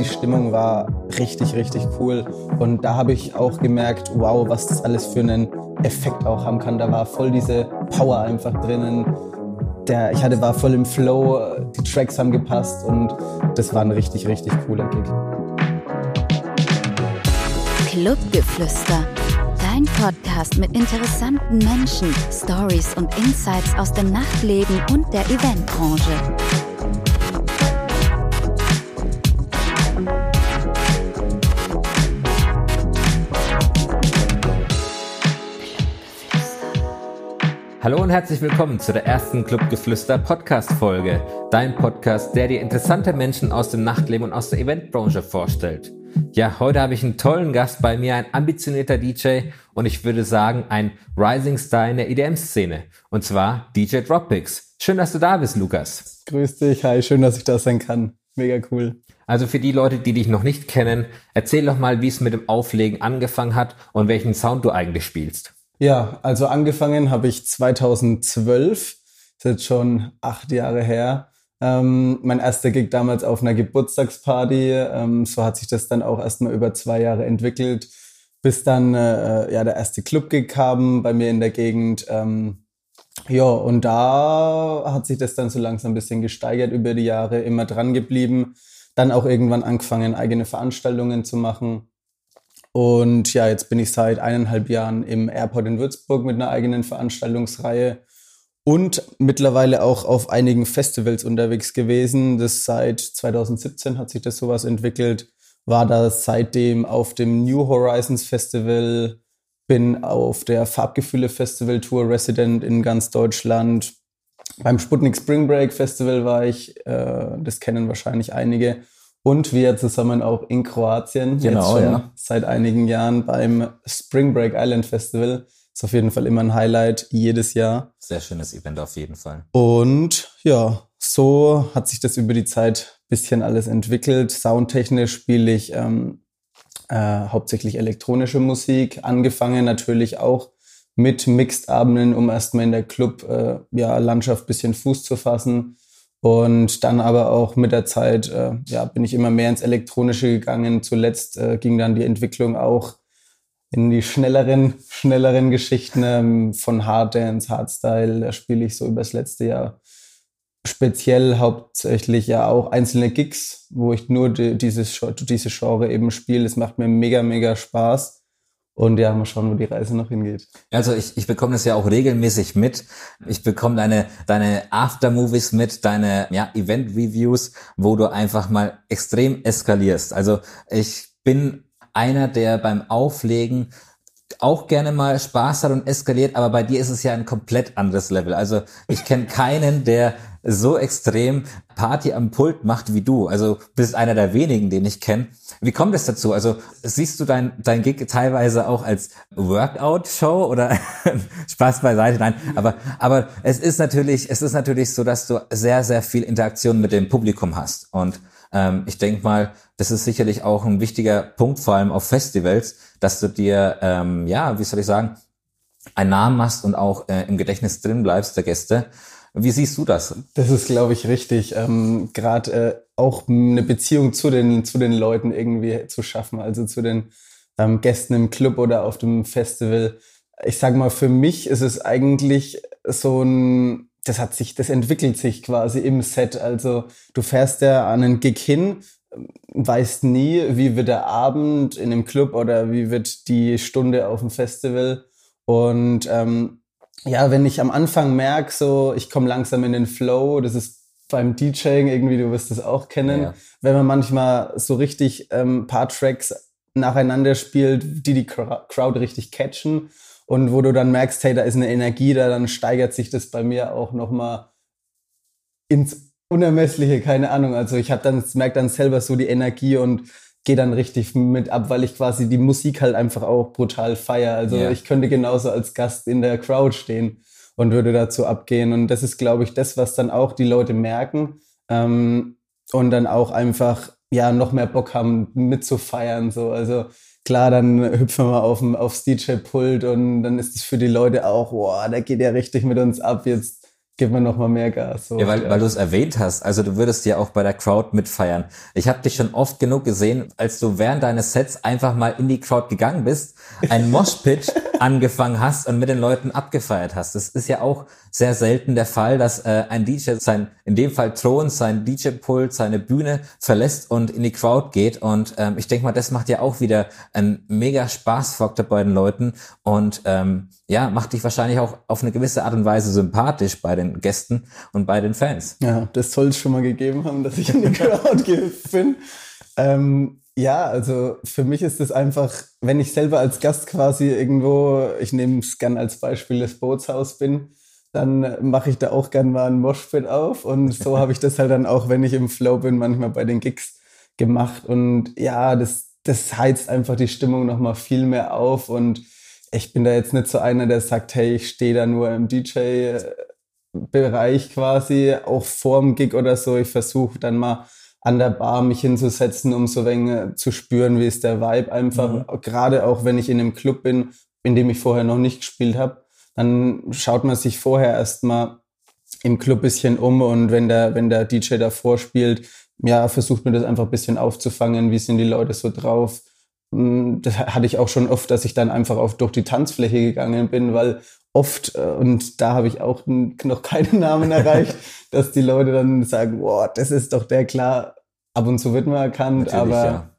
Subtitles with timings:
[0.00, 2.24] die Stimmung war richtig, richtig cool.
[2.58, 5.48] Und da habe ich auch gemerkt, wow, was das alles für einen
[5.84, 6.78] Effekt auch haben kann.
[6.78, 9.04] Da war voll diese Power einfach drinnen.
[9.86, 11.38] Der, ich hatte, war voll im Flow,
[11.76, 13.14] die Tracks haben gepasst und
[13.56, 15.04] das war ein richtig, richtig cooler Gig.
[17.88, 19.04] Clubgeflüster.
[19.58, 26.59] Dein Podcast mit interessanten Menschen, Stories und Insights aus dem Nachtleben und der Eventbranche.
[37.82, 41.22] Hallo und herzlich willkommen zu der ersten Clubgeflüster Podcast Folge.
[41.50, 45.90] Dein Podcast, der dir interessante Menschen aus dem Nachtleben und aus der Eventbranche vorstellt.
[46.32, 50.24] Ja, heute habe ich einen tollen Gast bei mir, ein ambitionierter DJ und ich würde
[50.24, 52.82] sagen, ein Rising Star in der EDM-Szene.
[53.08, 54.76] Und zwar DJ Dropix.
[54.78, 56.22] Schön, dass du da bist, Lukas.
[56.26, 58.12] Grüß dich, hi, schön, dass ich da sein kann.
[58.36, 59.00] Mega cool.
[59.26, 62.34] Also für die Leute, die dich noch nicht kennen, erzähl doch mal, wie es mit
[62.34, 65.54] dem Auflegen angefangen hat und welchen Sound du eigentlich spielst.
[65.82, 71.30] Ja, also angefangen habe ich 2012, ist jetzt schon acht Jahre her.
[71.62, 74.72] Ähm, mein erster Gig damals auf einer Geburtstagsparty.
[74.72, 77.88] Ähm, so hat sich das dann auch erstmal über zwei Jahre entwickelt,
[78.42, 82.04] bis dann äh, ja der erste Club-Gig kam bei mir in der Gegend.
[82.10, 82.66] Ähm,
[83.28, 87.40] ja, und da hat sich das dann so langsam ein bisschen gesteigert über die Jahre,
[87.40, 88.54] immer dran geblieben.
[88.96, 91.89] Dann auch irgendwann angefangen, eigene Veranstaltungen zu machen.
[92.72, 96.84] Und ja, jetzt bin ich seit eineinhalb Jahren im Airport in Würzburg mit einer eigenen
[96.84, 97.98] Veranstaltungsreihe
[98.64, 102.38] und mittlerweile auch auf einigen Festivals unterwegs gewesen.
[102.38, 105.28] Das seit 2017 hat sich das sowas entwickelt.
[105.66, 109.20] War da seitdem auf dem New Horizons Festival,
[109.66, 113.94] bin auf der Farbgefühle Festival Tour Resident in ganz Deutschland.
[114.58, 118.82] Beim Sputnik Spring Break Festival war ich, äh, das kennen wahrscheinlich einige
[119.22, 121.38] und wir zusammen auch in Kroatien.
[121.38, 122.12] Genau, ja.
[122.14, 125.46] Seit einigen Jahren beim Spring Break Island Festival.
[125.72, 127.94] Ist auf jeden Fall immer ein Highlight jedes Jahr.
[127.98, 129.44] Sehr schönes Event auf jeden Fall.
[129.52, 134.30] Und ja, so hat sich das über die Zeit bisschen alles entwickelt.
[134.30, 136.24] Soundtechnisch spiele ich ähm,
[136.88, 139.00] äh, hauptsächlich elektronische Musik.
[139.02, 140.50] Angefangen natürlich auch
[140.96, 145.76] mit Mixed-Abenden, um erstmal in der Club äh, ja, Landschaft bisschen Fuß zu fassen
[146.20, 150.28] und dann aber auch mit der Zeit äh, ja, bin ich immer mehr ins Elektronische
[150.38, 150.82] gegangen.
[150.82, 152.96] Zuletzt äh, ging dann die Entwicklung auch
[153.70, 158.20] in die schnelleren, schnelleren Geschichten ähm, von Hard Dance, Hardstyle.
[158.20, 159.80] Da spiele ich so übers letzte Jahr
[160.66, 166.44] speziell hauptsächlich ja auch einzelne Gigs, wo ich nur die, dieses, diese Genre eben spiele.
[166.44, 168.19] Es macht mir mega, mega Spaß.
[168.80, 170.48] Und ja, mal schauen, wo die Reise noch hingeht.
[170.70, 172.86] Also ich, ich bekomme das ja auch regelmäßig mit.
[173.26, 180.14] Ich bekomme deine, deine Aftermovies mit, deine ja, Event-Reviews, wo du einfach mal extrem eskalierst.
[180.14, 180.38] Also
[180.70, 183.68] ich bin einer, der beim Auflegen
[184.38, 187.76] auch gerne mal Spaß hat und eskaliert, aber bei dir ist es ja ein komplett
[187.76, 188.32] anderes Level.
[188.32, 193.28] Also ich kenne keinen, der so extrem Party am Pult macht wie du.
[193.28, 195.28] Also bist einer der wenigen, den ich kenne.
[195.60, 196.32] Wie kommt es dazu?
[196.32, 200.78] Also siehst du dein, dein Gig teilweise auch als Workout-Show oder
[201.48, 202.18] Spaß beiseite?
[202.18, 206.22] Nein, aber, aber es ist natürlich, es ist natürlich so, dass du sehr, sehr viel
[206.22, 207.92] Interaktion mit dem Publikum hast.
[207.92, 208.20] Und
[208.52, 212.76] ähm, ich denke mal, das ist sicherlich auch ein wichtiger Punkt, vor allem auf Festivals,
[213.00, 215.16] dass du dir, ähm, ja, wie soll ich sagen,
[215.94, 218.86] einen Namen machst und auch äh, im Gedächtnis drin bleibst der Gäste.
[219.32, 220.16] Wie siehst du das?
[220.34, 221.54] Das ist, glaube ich, richtig.
[221.56, 226.66] Ähm, Gerade äh, auch eine Beziehung zu den, zu den Leuten irgendwie zu schaffen, also
[226.66, 227.12] zu den
[227.58, 229.98] ähm, Gästen im Club oder auf dem Festival.
[230.44, 235.16] Ich sag mal, für mich ist es eigentlich so ein, das hat sich, das entwickelt
[235.16, 236.36] sich quasi im Set.
[236.36, 238.78] Also du fährst ja an einen Gig hin,
[239.52, 244.20] weißt nie, wie wird der Abend in dem Club oder wie wird die Stunde auf
[244.20, 245.04] dem Festival.
[245.44, 246.59] Und ähm,
[247.04, 250.80] ja, wenn ich am Anfang merke, so ich komme langsam in den Flow, das ist
[251.10, 253.34] beim DJing irgendwie, du wirst das auch kennen, ja.
[253.62, 259.90] wenn man manchmal so richtig ähm, paar Tracks nacheinander spielt, die die Crowd richtig catchen
[260.26, 263.26] und wo du dann merkst, hey, da ist eine Energie da, dann steigert sich das
[263.26, 264.50] bei mir auch nochmal
[265.68, 267.56] ins Unermessliche, keine Ahnung.
[267.56, 270.08] Also ich habe dann, merke dann selber so die Energie und
[270.44, 274.36] gehe dann richtig mit ab, weil ich quasi die Musik halt einfach auch brutal feier.
[274.36, 274.70] Also yeah.
[274.70, 277.22] ich könnte genauso als Gast in der Crowd stehen
[277.56, 278.72] und würde dazu abgehen.
[278.72, 282.36] Und das ist, glaube ich, das, was dann auch die Leute merken ähm,
[282.72, 286.30] und dann auch einfach ja noch mehr Bock haben mitzufeiern.
[286.30, 286.50] So.
[286.52, 286.86] Also
[287.24, 291.50] klar, dann hüpfen wir auf aufs DJ-Pult und dann ist es für die Leute auch,
[291.50, 293.26] boah, der geht ja richtig mit uns ab.
[293.26, 293.59] Jetzt
[294.00, 295.08] geben wir noch mal mehr Gas.
[295.08, 295.18] So.
[295.18, 297.90] Ja, weil, weil du es erwähnt hast, also du würdest ja auch bei der Crowd
[297.92, 298.46] mitfeiern.
[298.72, 302.26] Ich habe dich schon oft genug gesehen, als du während deines Sets einfach mal in
[302.26, 303.34] die Crowd gegangen bist,
[303.68, 307.14] einen Moshpit angefangen hast und mit den Leuten abgefeiert hast.
[307.14, 310.90] Das ist ja auch sehr selten der Fall, dass äh, ein DJ sein, in dem
[310.90, 315.02] Fall Thron, sein DJ-Pult, seine Bühne verlässt und in die Crowd geht.
[315.02, 318.94] Und ähm, ich denke mal, das macht ja auch wieder einen mega Spaßfaktor bei den
[318.94, 323.60] Leuten und ähm, ja, macht dich wahrscheinlich auch auf eine gewisse Art und Weise sympathisch
[323.60, 325.56] bei den Gästen und bei den Fans.
[325.60, 328.24] Ja, das soll es schon mal gegeben haben, dass ich in die Crowd
[328.72, 328.96] bin.
[329.56, 334.90] Ähm, ja, also für mich ist es einfach, wenn ich selber als Gast quasi irgendwo,
[335.00, 337.50] ich nehme es gern als Beispiel, das Bootshaus bin,
[337.92, 340.44] dann mache ich da auch gern mal einen Moshpit auf.
[340.44, 343.24] Und so habe ich das halt dann auch, wenn ich im Flow bin, manchmal bei
[343.24, 343.80] den Gigs
[344.16, 344.64] gemacht.
[344.66, 349.02] Und ja, das, das heizt einfach die Stimmung nochmal viel mehr auf und
[349.52, 352.28] ich bin da jetzt nicht so einer, der sagt, hey, ich stehe da nur im
[352.28, 356.56] DJ-Bereich quasi, auch vorm Gig oder so.
[356.56, 357.66] Ich versuche dann mal
[358.02, 362.10] an der Bar mich hinzusetzen, um so wenig zu spüren, wie ist der Vibe einfach.
[362.10, 362.40] Mhm.
[362.40, 364.10] Gerade auch wenn ich in einem Club bin,
[364.42, 366.04] in dem ich vorher noch nicht gespielt habe,
[366.34, 368.58] dann schaut man sich vorher erstmal
[369.22, 372.48] im Club bisschen um und wenn der, wenn der DJ davor spielt,
[372.78, 376.22] ja, versucht man das einfach ein bisschen aufzufangen, wie sind die Leute so drauf,
[376.72, 380.48] das hatte ich auch schon oft, dass ich dann einfach auf, durch die Tanzfläche gegangen
[380.48, 381.00] bin, weil
[381.32, 384.76] oft, äh, und da habe ich auch noch keinen Namen erreicht,
[385.10, 387.96] dass die Leute dann sagen, boah, das ist doch der klar,
[388.34, 390.10] ab und zu wird man erkannt, Natürlich, aber, ja.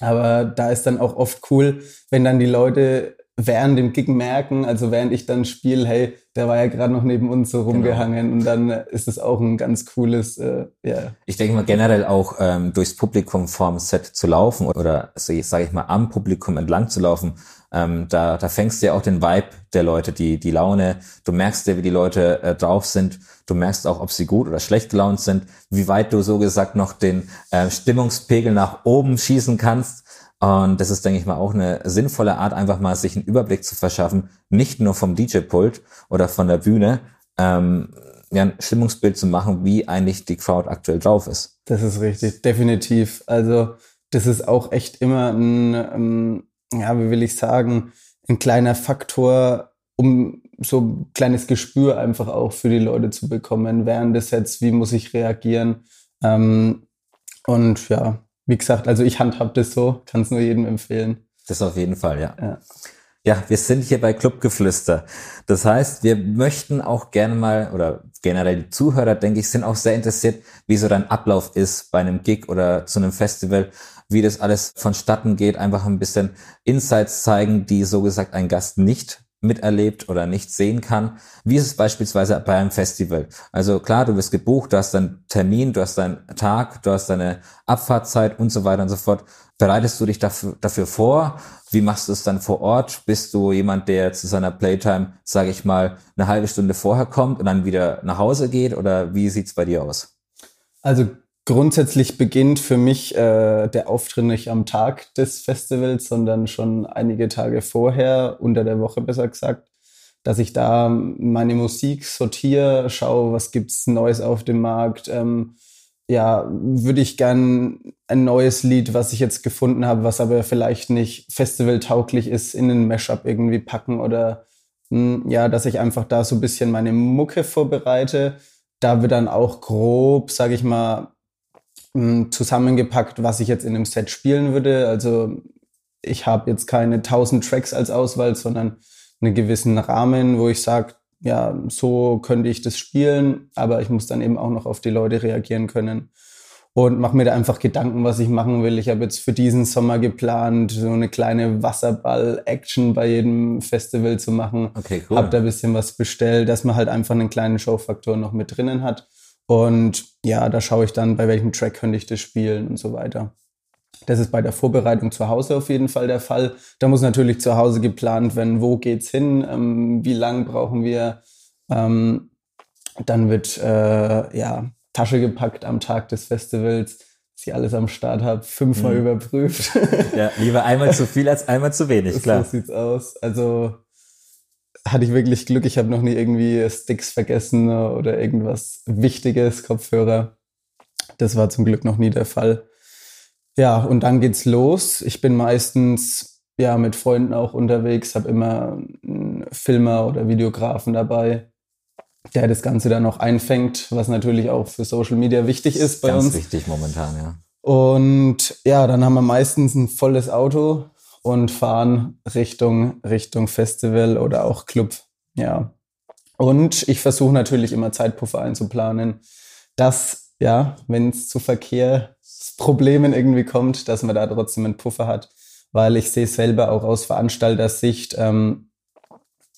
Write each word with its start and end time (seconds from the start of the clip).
aber 0.00 0.44
da 0.44 0.70
ist 0.70 0.84
dann 0.86 0.98
auch 0.98 1.16
oft 1.16 1.42
cool, 1.50 1.82
wenn 2.10 2.24
dann 2.24 2.40
die 2.40 2.46
Leute 2.46 3.16
während 3.36 3.78
dem 3.78 3.92
Gig 3.92 4.08
merken, 4.08 4.64
also 4.64 4.90
während 4.90 5.12
ich 5.12 5.26
dann 5.26 5.44
spiele, 5.44 5.86
hey, 5.86 6.14
der 6.36 6.46
war 6.46 6.56
ja 6.56 6.66
gerade 6.66 6.92
noch 6.92 7.02
neben 7.02 7.30
uns 7.30 7.50
so 7.50 7.58
genau. 7.58 7.70
rumgehangen 7.70 8.26
genau. 8.26 8.32
und 8.34 8.44
dann 8.44 8.70
ist 8.90 9.08
es 9.08 9.18
auch 9.18 9.40
ein 9.40 9.56
ganz 9.56 9.86
cooles, 9.86 10.38
äh, 10.38 10.66
ja. 10.82 11.12
Ich 11.26 11.36
denke 11.36 11.54
mal 11.54 11.64
generell 11.64 12.04
auch 12.04 12.36
ähm, 12.38 12.72
durchs 12.72 12.94
Publikum 12.94 13.48
vorm 13.48 13.78
Set 13.78 14.06
zu 14.06 14.26
laufen 14.26 14.68
oder 14.68 15.12
so, 15.16 15.32
sage 15.42 15.64
ich 15.64 15.72
mal 15.72 15.86
am 15.86 16.10
Publikum 16.10 16.56
entlang 16.56 16.88
zu 16.88 17.00
laufen, 17.00 17.34
ähm, 17.72 18.06
da, 18.08 18.36
da 18.36 18.48
fängst 18.48 18.82
du 18.82 18.86
ja 18.86 18.92
auch 18.92 19.02
den 19.02 19.20
Vibe 19.20 19.48
der 19.72 19.82
Leute, 19.82 20.12
die, 20.12 20.38
die 20.38 20.52
Laune, 20.52 21.00
du 21.24 21.32
merkst 21.32 21.66
ja, 21.66 21.76
wie 21.76 21.82
die 21.82 21.90
Leute 21.90 22.40
äh, 22.42 22.54
drauf 22.54 22.86
sind, 22.86 23.18
du 23.46 23.54
merkst 23.54 23.88
auch, 23.88 24.00
ob 24.00 24.12
sie 24.12 24.26
gut 24.26 24.46
oder 24.46 24.60
schlecht 24.60 24.90
gelaunt 24.90 25.20
sind, 25.20 25.46
wie 25.70 25.88
weit 25.88 26.12
du 26.12 26.22
so 26.22 26.38
gesagt 26.38 26.76
noch 26.76 26.92
den 26.92 27.28
äh, 27.50 27.68
Stimmungspegel 27.68 28.52
nach 28.52 28.84
oben 28.84 29.18
schießen 29.18 29.58
kannst 29.58 30.03
und 30.40 30.80
das 30.80 30.90
ist, 30.90 31.04
denke 31.04 31.18
ich 31.18 31.26
mal, 31.26 31.36
auch 31.36 31.54
eine 31.54 31.80
sinnvolle 31.84 32.36
Art, 32.36 32.52
einfach 32.52 32.80
mal 32.80 32.96
sich 32.96 33.16
einen 33.16 33.24
Überblick 33.24 33.64
zu 33.64 33.74
verschaffen, 33.74 34.30
nicht 34.50 34.80
nur 34.80 34.94
vom 34.94 35.14
DJ-Pult 35.14 35.82
oder 36.10 36.28
von 36.28 36.48
der 36.48 36.58
Bühne, 36.58 37.00
ähm, 37.38 37.94
ja, 38.30 38.42
ein 38.42 38.54
Stimmungsbild 38.58 39.16
zu 39.16 39.26
machen, 39.26 39.64
wie 39.64 39.88
eigentlich 39.88 40.24
die 40.24 40.36
Crowd 40.36 40.68
aktuell 40.68 40.98
drauf 40.98 41.26
ist. 41.26 41.60
Das 41.66 41.82
ist 41.82 42.00
richtig, 42.00 42.42
definitiv. 42.42 43.22
Also 43.26 43.74
das 44.10 44.26
ist 44.26 44.46
auch 44.46 44.72
echt 44.72 45.00
immer 45.00 45.32
ein, 45.32 45.74
ähm, 45.74 46.44
ja, 46.72 46.98
wie 46.98 47.10
will 47.10 47.22
ich 47.22 47.36
sagen, 47.36 47.92
ein 48.28 48.38
kleiner 48.38 48.74
Faktor, 48.74 49.72
um 49.96 50.42
so 50.58 50.80
ein 50.80 51.10
kleines 51.14 51.46
Gespür 51.46 51.98
einfach 51.98 52.28
auch 52.28 52.52
für 52.52 52.68
die 52.68 52.78
Leute 52.78 53.10
zu 53.10 53.28
bekommen, 53.28 53.86
während 53.86 54.14
des 54.16 54.28
Sets, 54.28 54.60
wie 54.60 54.72
muss 54.72 54.92
ich 54.92 55.14
reagieren. 55.14 55.84
Ähm, 56.22 56.86
und 57.46 57.88
ja, 57.88 58.23
wie 58.46 58.58
gesagt, 58.58 58.88
also 58.88 59.02
ich 59.02 59.18
handhab 59.18 59.54
das 59.54 59.72
so, 59.72 60.02
kann 60.06 60.22
es 60.22 60.30
nur 60.30 60.40
jedem 60.40 60.66
empfehlen. 60.66 61.26
Das 61.46 61.62
auf 61.62 61.76
jeden 61.76 61.96
Fall, 61.96 62.20
ja. 62.20 62.36
ja. 62.40 62.58
Ja, 63.26 63.42
wir 63.48 63.56
sind 63.56 63.84
hier 63.84 64.00
bei 64.02 64.12
Clubgeflüster. 64.12 65.06
Das 65.46 65.64
heißt, 65.64 66.04
wir 66.04 66.14
möchten 66.14 66.82
auch 66.82 67.10
gerne 67.10 67.34
mal, 67.34 67.70
oder 67.72 68.04
generell 68.20 68.64
die 68.64 68.70
Zuhörer, 68.70 69.14
denke 69.14 69.40
ich, 69.40 69.48
sind 69.48 69.64
auch 69.64 69.76
sehr 69.76 69.94
interessiert, 69.94 70.44
wie 70.66 70.76
so 70.76 70.88
dein 70.88 71.10
Ablauf 71.10 71.56
ist 71.56 71.90
bei 71.90 72.00
einem 72.00 72.22
Gig 72.22 72.50
oder 72.50 72.84
zu 72.84 72.98
einem 72.98 73.12
Festival, 73.12 73.70
wie 74.10 74.20
das 74.20 74.40
alles 74.40 74.74
vonstatten 74.76 75.36
geht, 75.36 75.56
einfach 75.56 75.86
ein 75.86 75.98
bisschen 75.98 76.30
Insights 76.64 77.22
zeigen, 77.22 77.64
die 77.64 77.84
so 77.84 78.02
gesagt 78.02 78.34
ein 78.34 78.48
Gast 78.48 78.76
nicht 78.76 79.23
miterlebt 79.44 80.08
oder 80.08 80.26
nicht 80.26 80.52
sehen 80.52 80.80
kann. 80.80 81.18
Wie 81.44 81.56
ist 81.56 81.66
es 81.66 81.76
beispielsweise 81.76 82.42
bei 82.44 82.56
einem 82.56 82.70
Festival? 82.70 83.28
Also 83.52 83.78
klar, 83.78 84.04
du 84.04 84.16
wirst 84.16 84.30
gebucht, 84.30 84.72
du 84.72 84.76
hast 84.76 84.94
deinen 84.94 85.24
Termin, 85.28 85.72
du 85.72 85.80
hast 85.80 85.96
deinen 85.96 86.26
Tag, 86.36 86.82
du 86.82 86.90
hast 86.90 87.08
deine 87.08 87.40
Abfahrtzeit 87.66 88.38
und 88.38 88.50
so 88.50 88.64
weiter 88.64 88.82
und 88.82 88.88
so 88.88 88.96
fort. 88.96 89.24
Bereitest 89.58 90.00
du 90.00 90.06
dich 90.06 90.18
dafür, 90.18 90.56
dafür 90.60 90.86
vor? 90.86 91.38
Wie 91.70 91.80
machst 91.80 92.08
du 92.08 92.12
es 92.12 92.24
dann 92.24 92.40
vor 92.40 92.60
Ort? 92.60 93.02
Bist 93.06 93.32
du 93.34 93.52
jemand, 93.52 93.88
der 93.88 94.12
zu 94.12 94.26
seiner 94.26 94.50
Playtime, 94.50 95.14
sage 95.22 95.50
ich 95.50 95.64
mal, 95.64 95.98
eine 96.16 96.26
halbe 96.26 96.48
Stunde 96.48 96.74
vorher 96.74 97.06
kommt 97.06 97.38
und 97.38 97.46
dann 97.46 97.64
wieder 97.64 98.00
nach 98.02 98.18
Hause 98.18 98.48
geht? 98.48 98.76
Oder 98.76 99.14
wie 99.14 99.28
sieht's 99.28 99.54
bei 99.54 99.64
dir 99.64 99.82
aus? 99.82 100.16
Also 100.82 101.08
Grundsätzlich 101.46 102.16
beginnt 102.16 102.58
für 102.58 102.78
mich 102.78 103.14
äh, 103.14 103.68
der 103.68 103.88
Auftritt 103.88 104.24
nicht 104.24 104.50
am 104.50 104.64
Tag 104.64 105.14
des 105.14 105.40
Festivals, 105.42 106.08
sondern 106.08 106.46
schon 106.46 106.86
einige 106.86 107.28
Tage 107.28 107.60
vorher, 107.60 108.38
unter 108.40 108.64
der 108.64 108.80
Woche 108.80 109.02
besser 109.02 109.28
gesagt, 109.28 109.70
dass 110.22 110.38
ich 110.38 110.54
da 110.54 110.88
meine 110.88 111.54
Musik 111.54 112.06
sortiere, 112.06 112.88
schaue, 112.88 113.32
was 113.32 113.52
gibt's 113.52 113.86
Neues 113.86 114.22
auf 114.22 114.42
dem 114.42 114.62
Markt. 114.62 115.08
Ähm, 115.08 115.56
ja, 116.08 116.46
würde 116.50 117.02
ich 117.02 117.18
gern 117.18 117.92
ein 118.06 118.24
neues 118.24 118.62
Lied, 118.62 118.94
was 118.94 119.12
ich 119.12 119.20
jetzt 119.20 119.42
gefunden 119.42 119.86
habe, 119.86 120.02
was 120.04 120.20
aber 120.20 120.44
vielleicht 120.44 120.88
nicht 120.88 121.30
festivaltauglich 121.32 122.28
ist, 122.28 122.54
in 122.54 122.70
einen 122.70 122.88
Mashup 122.88 123.26
irgendwie 123.26 123.58
packen 123.58 124.00
oder 124.00 124.46
mh, 124.90 125.24
hm, 125.24 125.30
ja, 125.30 125.48
dass 125.50 125.66
ich 125.66 125.78
einfach 125.78 126.04
da 126.04 126.24
so 126.24 126.36
ein 126.36 126.40
bisschen 126.40 126.70
meine 126.70 126.92
Mucke 126.92 127.44
vorbereite. 127.44 128.38
Da 128.80 129.02
wird 129.02 129.12
dann 129.12 129.28
auch 129.28 129.60
grob, 129.60 130.30
sage 130.30 130.54
ich 130.54 130.64
mal, 130.64 131.13
zusammengepackt, 132.30 133.22
was 133.22 133.40
ich 133.40 133.48
jetzt 133.48 133.64
in 133.64 133.74
einem 133.74 133.84
Set 133.84 134.10
spielen 134.10 134.52
würde. 134.52 134.88
Also 134.88 135.42
ich 136.02 136.26
habe 136.26 136.50
jetzt 136.50 136.66
keine 136.66 136.96
1000 136.96 137.48
Tracks 137.48 137.72
als 137.72 137.90
Auswahl, 137.90 138.34
sondern 138.34 138.78
einen 139.20 139.34
gewissen 139.34 139.78
Rahmen, 139.78 140.38
wo 140.38 140.48
ich 140.48 140.60
sage, 140.62 140.94
ja, 141.20 141.58
so 141.68 142.18
könnte 142.18 142.50
ich 142.50 142.62
das 142.62 142.76
spielen, 142.76 143.50
aber 143.54 143.80
ich 143.80 143.88
muss 143.88 144.06
dann 144.06 144.20
eben 144.20 144.36
auch 144.36 144.50
noch 144.50 144.66
auf 144.66 144.80
die 144.80 144.90
Leute 144.90 145.22
reagieren 145.22 145.68
können 145.68 146.10
und 146.74 146.98
mache 146.98 147.16
mir 147.16 147.24
da 147.24 147.32
einfach 147.32 147.60
Gedanken, 147.60 148.02
was 148.04 148.18
ich 148.18 148.28
machen 148.28 148.62
will. 148.62 148.78
Ich 148.78 148.88
habe 148.88 149.04
jetzt 149.04 149.20
für 149.20 149.32
diesen 149.32 149.64
Sommer 149.64 150.00
geplant, 150.00 150.72
so 150.72 150.90
eine 150.90 151.08
kleine 151.08 151.62
Wasserball-Action 151.62 152.92
bei 152.92 153.06
jedem 153.06 153.62
Festival 153.62 154.18
zu 154.18 154.32
machen. 154.32 154.70
Okay, 154.74 155.02
cool. 155.08 155.16
Hab 155.16 155.30
da 155.30 155.38
ein 155.38 155.44
bisschen 155.44 155.72
was 155.72 155.92
bestellt, 155.92 156.48
dass 156.48 156.64
man 156.64 156.74
halt 156.74 156.88
einfach 156.88 157.14
einen 157.14 157.30
kleinen 157.30 157.60
Showfaktor 157.60 158.16
noch 158.16 158.32
mit 158.32 158.56
drinnen 158.56 158.82
hat. 158.82 159.08
Und 159.46 160.04
ja, 160.24 160.48
da 160.48 160.60
schaue 160.60 160.84
ich 160.84 160.92
dann, 160.92 161.16
bei 161.16 161.28
welchem 161.28 161.52
Track 161.52 161.74
könnte 161.74 161.96
ich 161.96 162.06
das 162.06 162.20
spielen 162.20 162.68
und 162.68 162.78
so 162.78 162.92
weiter. 162.92 163.34
Das 164.06 164.18
ist 164.18 164.30
bei 164.30 164.42
der 164.42 164.52
Vorbereitung 164.52 165.12
zu 165.12 165.28
Hause 165.28 165.56
auf 165.56 165.68
jeden 165.68 165.88
Fall 165.88 166.06
der 166.06 166.20
Fall. 166.20 166.54
Da 166.78 166.88
muss 166.88 167.00
natürlich 167.00 167.40
zu 167.40 167.56
Hause 167.56 167.80
geplant 167.80 168.36
werden, 168.36 168.60
wo 168.60 168.76
geht's 168.76 169.10
hin, 169.10 169.46
ähm, 169.48 170.04
wie 170.04 170.14
lang 170.14 170.46
brauchen 170.46 170.84
wir. 170.84 171.22
Ähm, 171.70 172.30
dann 173.06 173.28
wird 173.28 173.58
äh, 173.58 174.36
ja 174.36 174.70
Tasche 174.92 175.20
gepackt 175.20 175.64
am 175.64 175.80
Tag 175.80 176.08
des 176.08 176.26
Festivals, 176.26 176.98
dass 176.98 177.46
ich 177.46 177.54
alles 177.54 177.74
am 177.74 177.88
Start 177.88 178.22
habe, 178.22 178.42
fünfmal 178.42 178.94
mhm. 178.94 179.00
überprüft. 179.00 179.72
Ja, 180.16 180.30
lieber 180.38 180.64
einmal 180.64 180.92
zu 180.92 181.06
viel 181.06 181.28
als 181.28 181.48
einmal 181.48 181.72
zu 181.72 181.88
wenig, 181.88 182.22
klar. 182.22 182.44
So 182.44 182.50
sieht's 182.50 182.70
aus. 182.70 183.16
Also 183.16 183.74
hatte 184.86 185.04
ich 185.04 185.12
wirklich 185.12 185.46
Glück. 185.46 185.64
Ich 185.64 185.78
habe 185.78 185.88
noch 185.88 186.02
nie 186.02 186.12
irgendwie 186.12 186.68
Sticks 186.68 187.10
vergessen 187.10 187.70
oder 187.70 188.18
irgendwas 188.20 188.82
Wichtiges, 188.86 189.62
Kopfhörer. 189.62 190.36
Das 191.18 191.36
war 191.36 191.48
zum 191.50 191.64
Glück 191.64 191.84
noch 191.84 191.96
nie 191.96 192.10
der 192.10 192.24
Fall. 192.26 192.68
Ja, 193.56 193.78
und 193.78 194.00
dann 194.00 194.20
geht's 194.20 194.44
los. 194.44 195.00
Ich 195.00 195.20
bin 195.20 195.36
meistens 195.36 196.42
ja 196.58 196.76
mit 196.76 196.96
Freunden 196.96 197.34
auch 197.34 197.54
unterwegs, 197.54 198.14
habe 198.14 198.28
immer 198.28 198.78
einen 199.02 199.44
Filmer 199.52 200.06
oder 200.06 200.28
Videografen 200.28 200.92
dabei. 200.92 201.50
der 202.34 202.48
das 202.48 202.62
Ganze 202.62 202.88
dann 202.88 203.06
auch 203.06 203.18
einfängt, 203.18 203.86
was 203.90 204.08
natürlich 204.08 204.50
auch 204.50 204.66
für 204.66 204.84
Social 204.84 205.16
Media 205.16 205.46
wichtig 205.46 205.76
ist 205.76 206.00
bei 206.00 206.08
Ganz 206.08 206.26
uns. 206.26 206.34
wichtig 206.34 206.66
momentan, 206.66 207.14
ja. 207.16 207.34
Und 207.60 208.56
ja, 208.64 208.86
dann 208.86 209.04
haben 209.04 209.14
wir 209.14 209.22
meistens 209.22 209.74
ein 209.74 209.88
volles 209.88 210.28
Auto 210.28 210.84
und 211.24 211.50
fahren 211.50 212.20
Richtung, 212.34 213.00
Richtung 213.02 213.48
Festival 213.48 214.18
oder 214.18 214.44
auch 214.44 214.66
Club. 214.66 214.94
Ja. 215.34 215.72
Und 216.36 216.86
ich 216.86 217.00
versuche 217.00 217.32
natürlich 217.32 217.72
immer 217.72 217.92
Zeitpuffer 217.92 218.42
einzuplanen, 218.42 219.20
dass, 219.74 220.34
ja, 220.38 220.76
wenn 220.86 221.08
es 221.08 221.30
zu 221.30 221.38
Verkehrsproblemen 221.38 223.14
irgendwie 223.14 223.44
kommt, 223.44 223.88
dass 223.88 224.02
man 224.02 224.14
da 224.14 224.26
trotzdem 224.26 224.66
einen 224.66 224.76
Puffer 224.76 225.06
hat. 225.06 225.30
Weil 225.72 225.96
ich 225.96 226.10
sehe 226.10 226.26
selber 226.26 226.70
auch 226.70 226.84
aus 226.84 227.06
Veranstalter-Sicht, 227.06 228.16
ähm, 228.18 228.70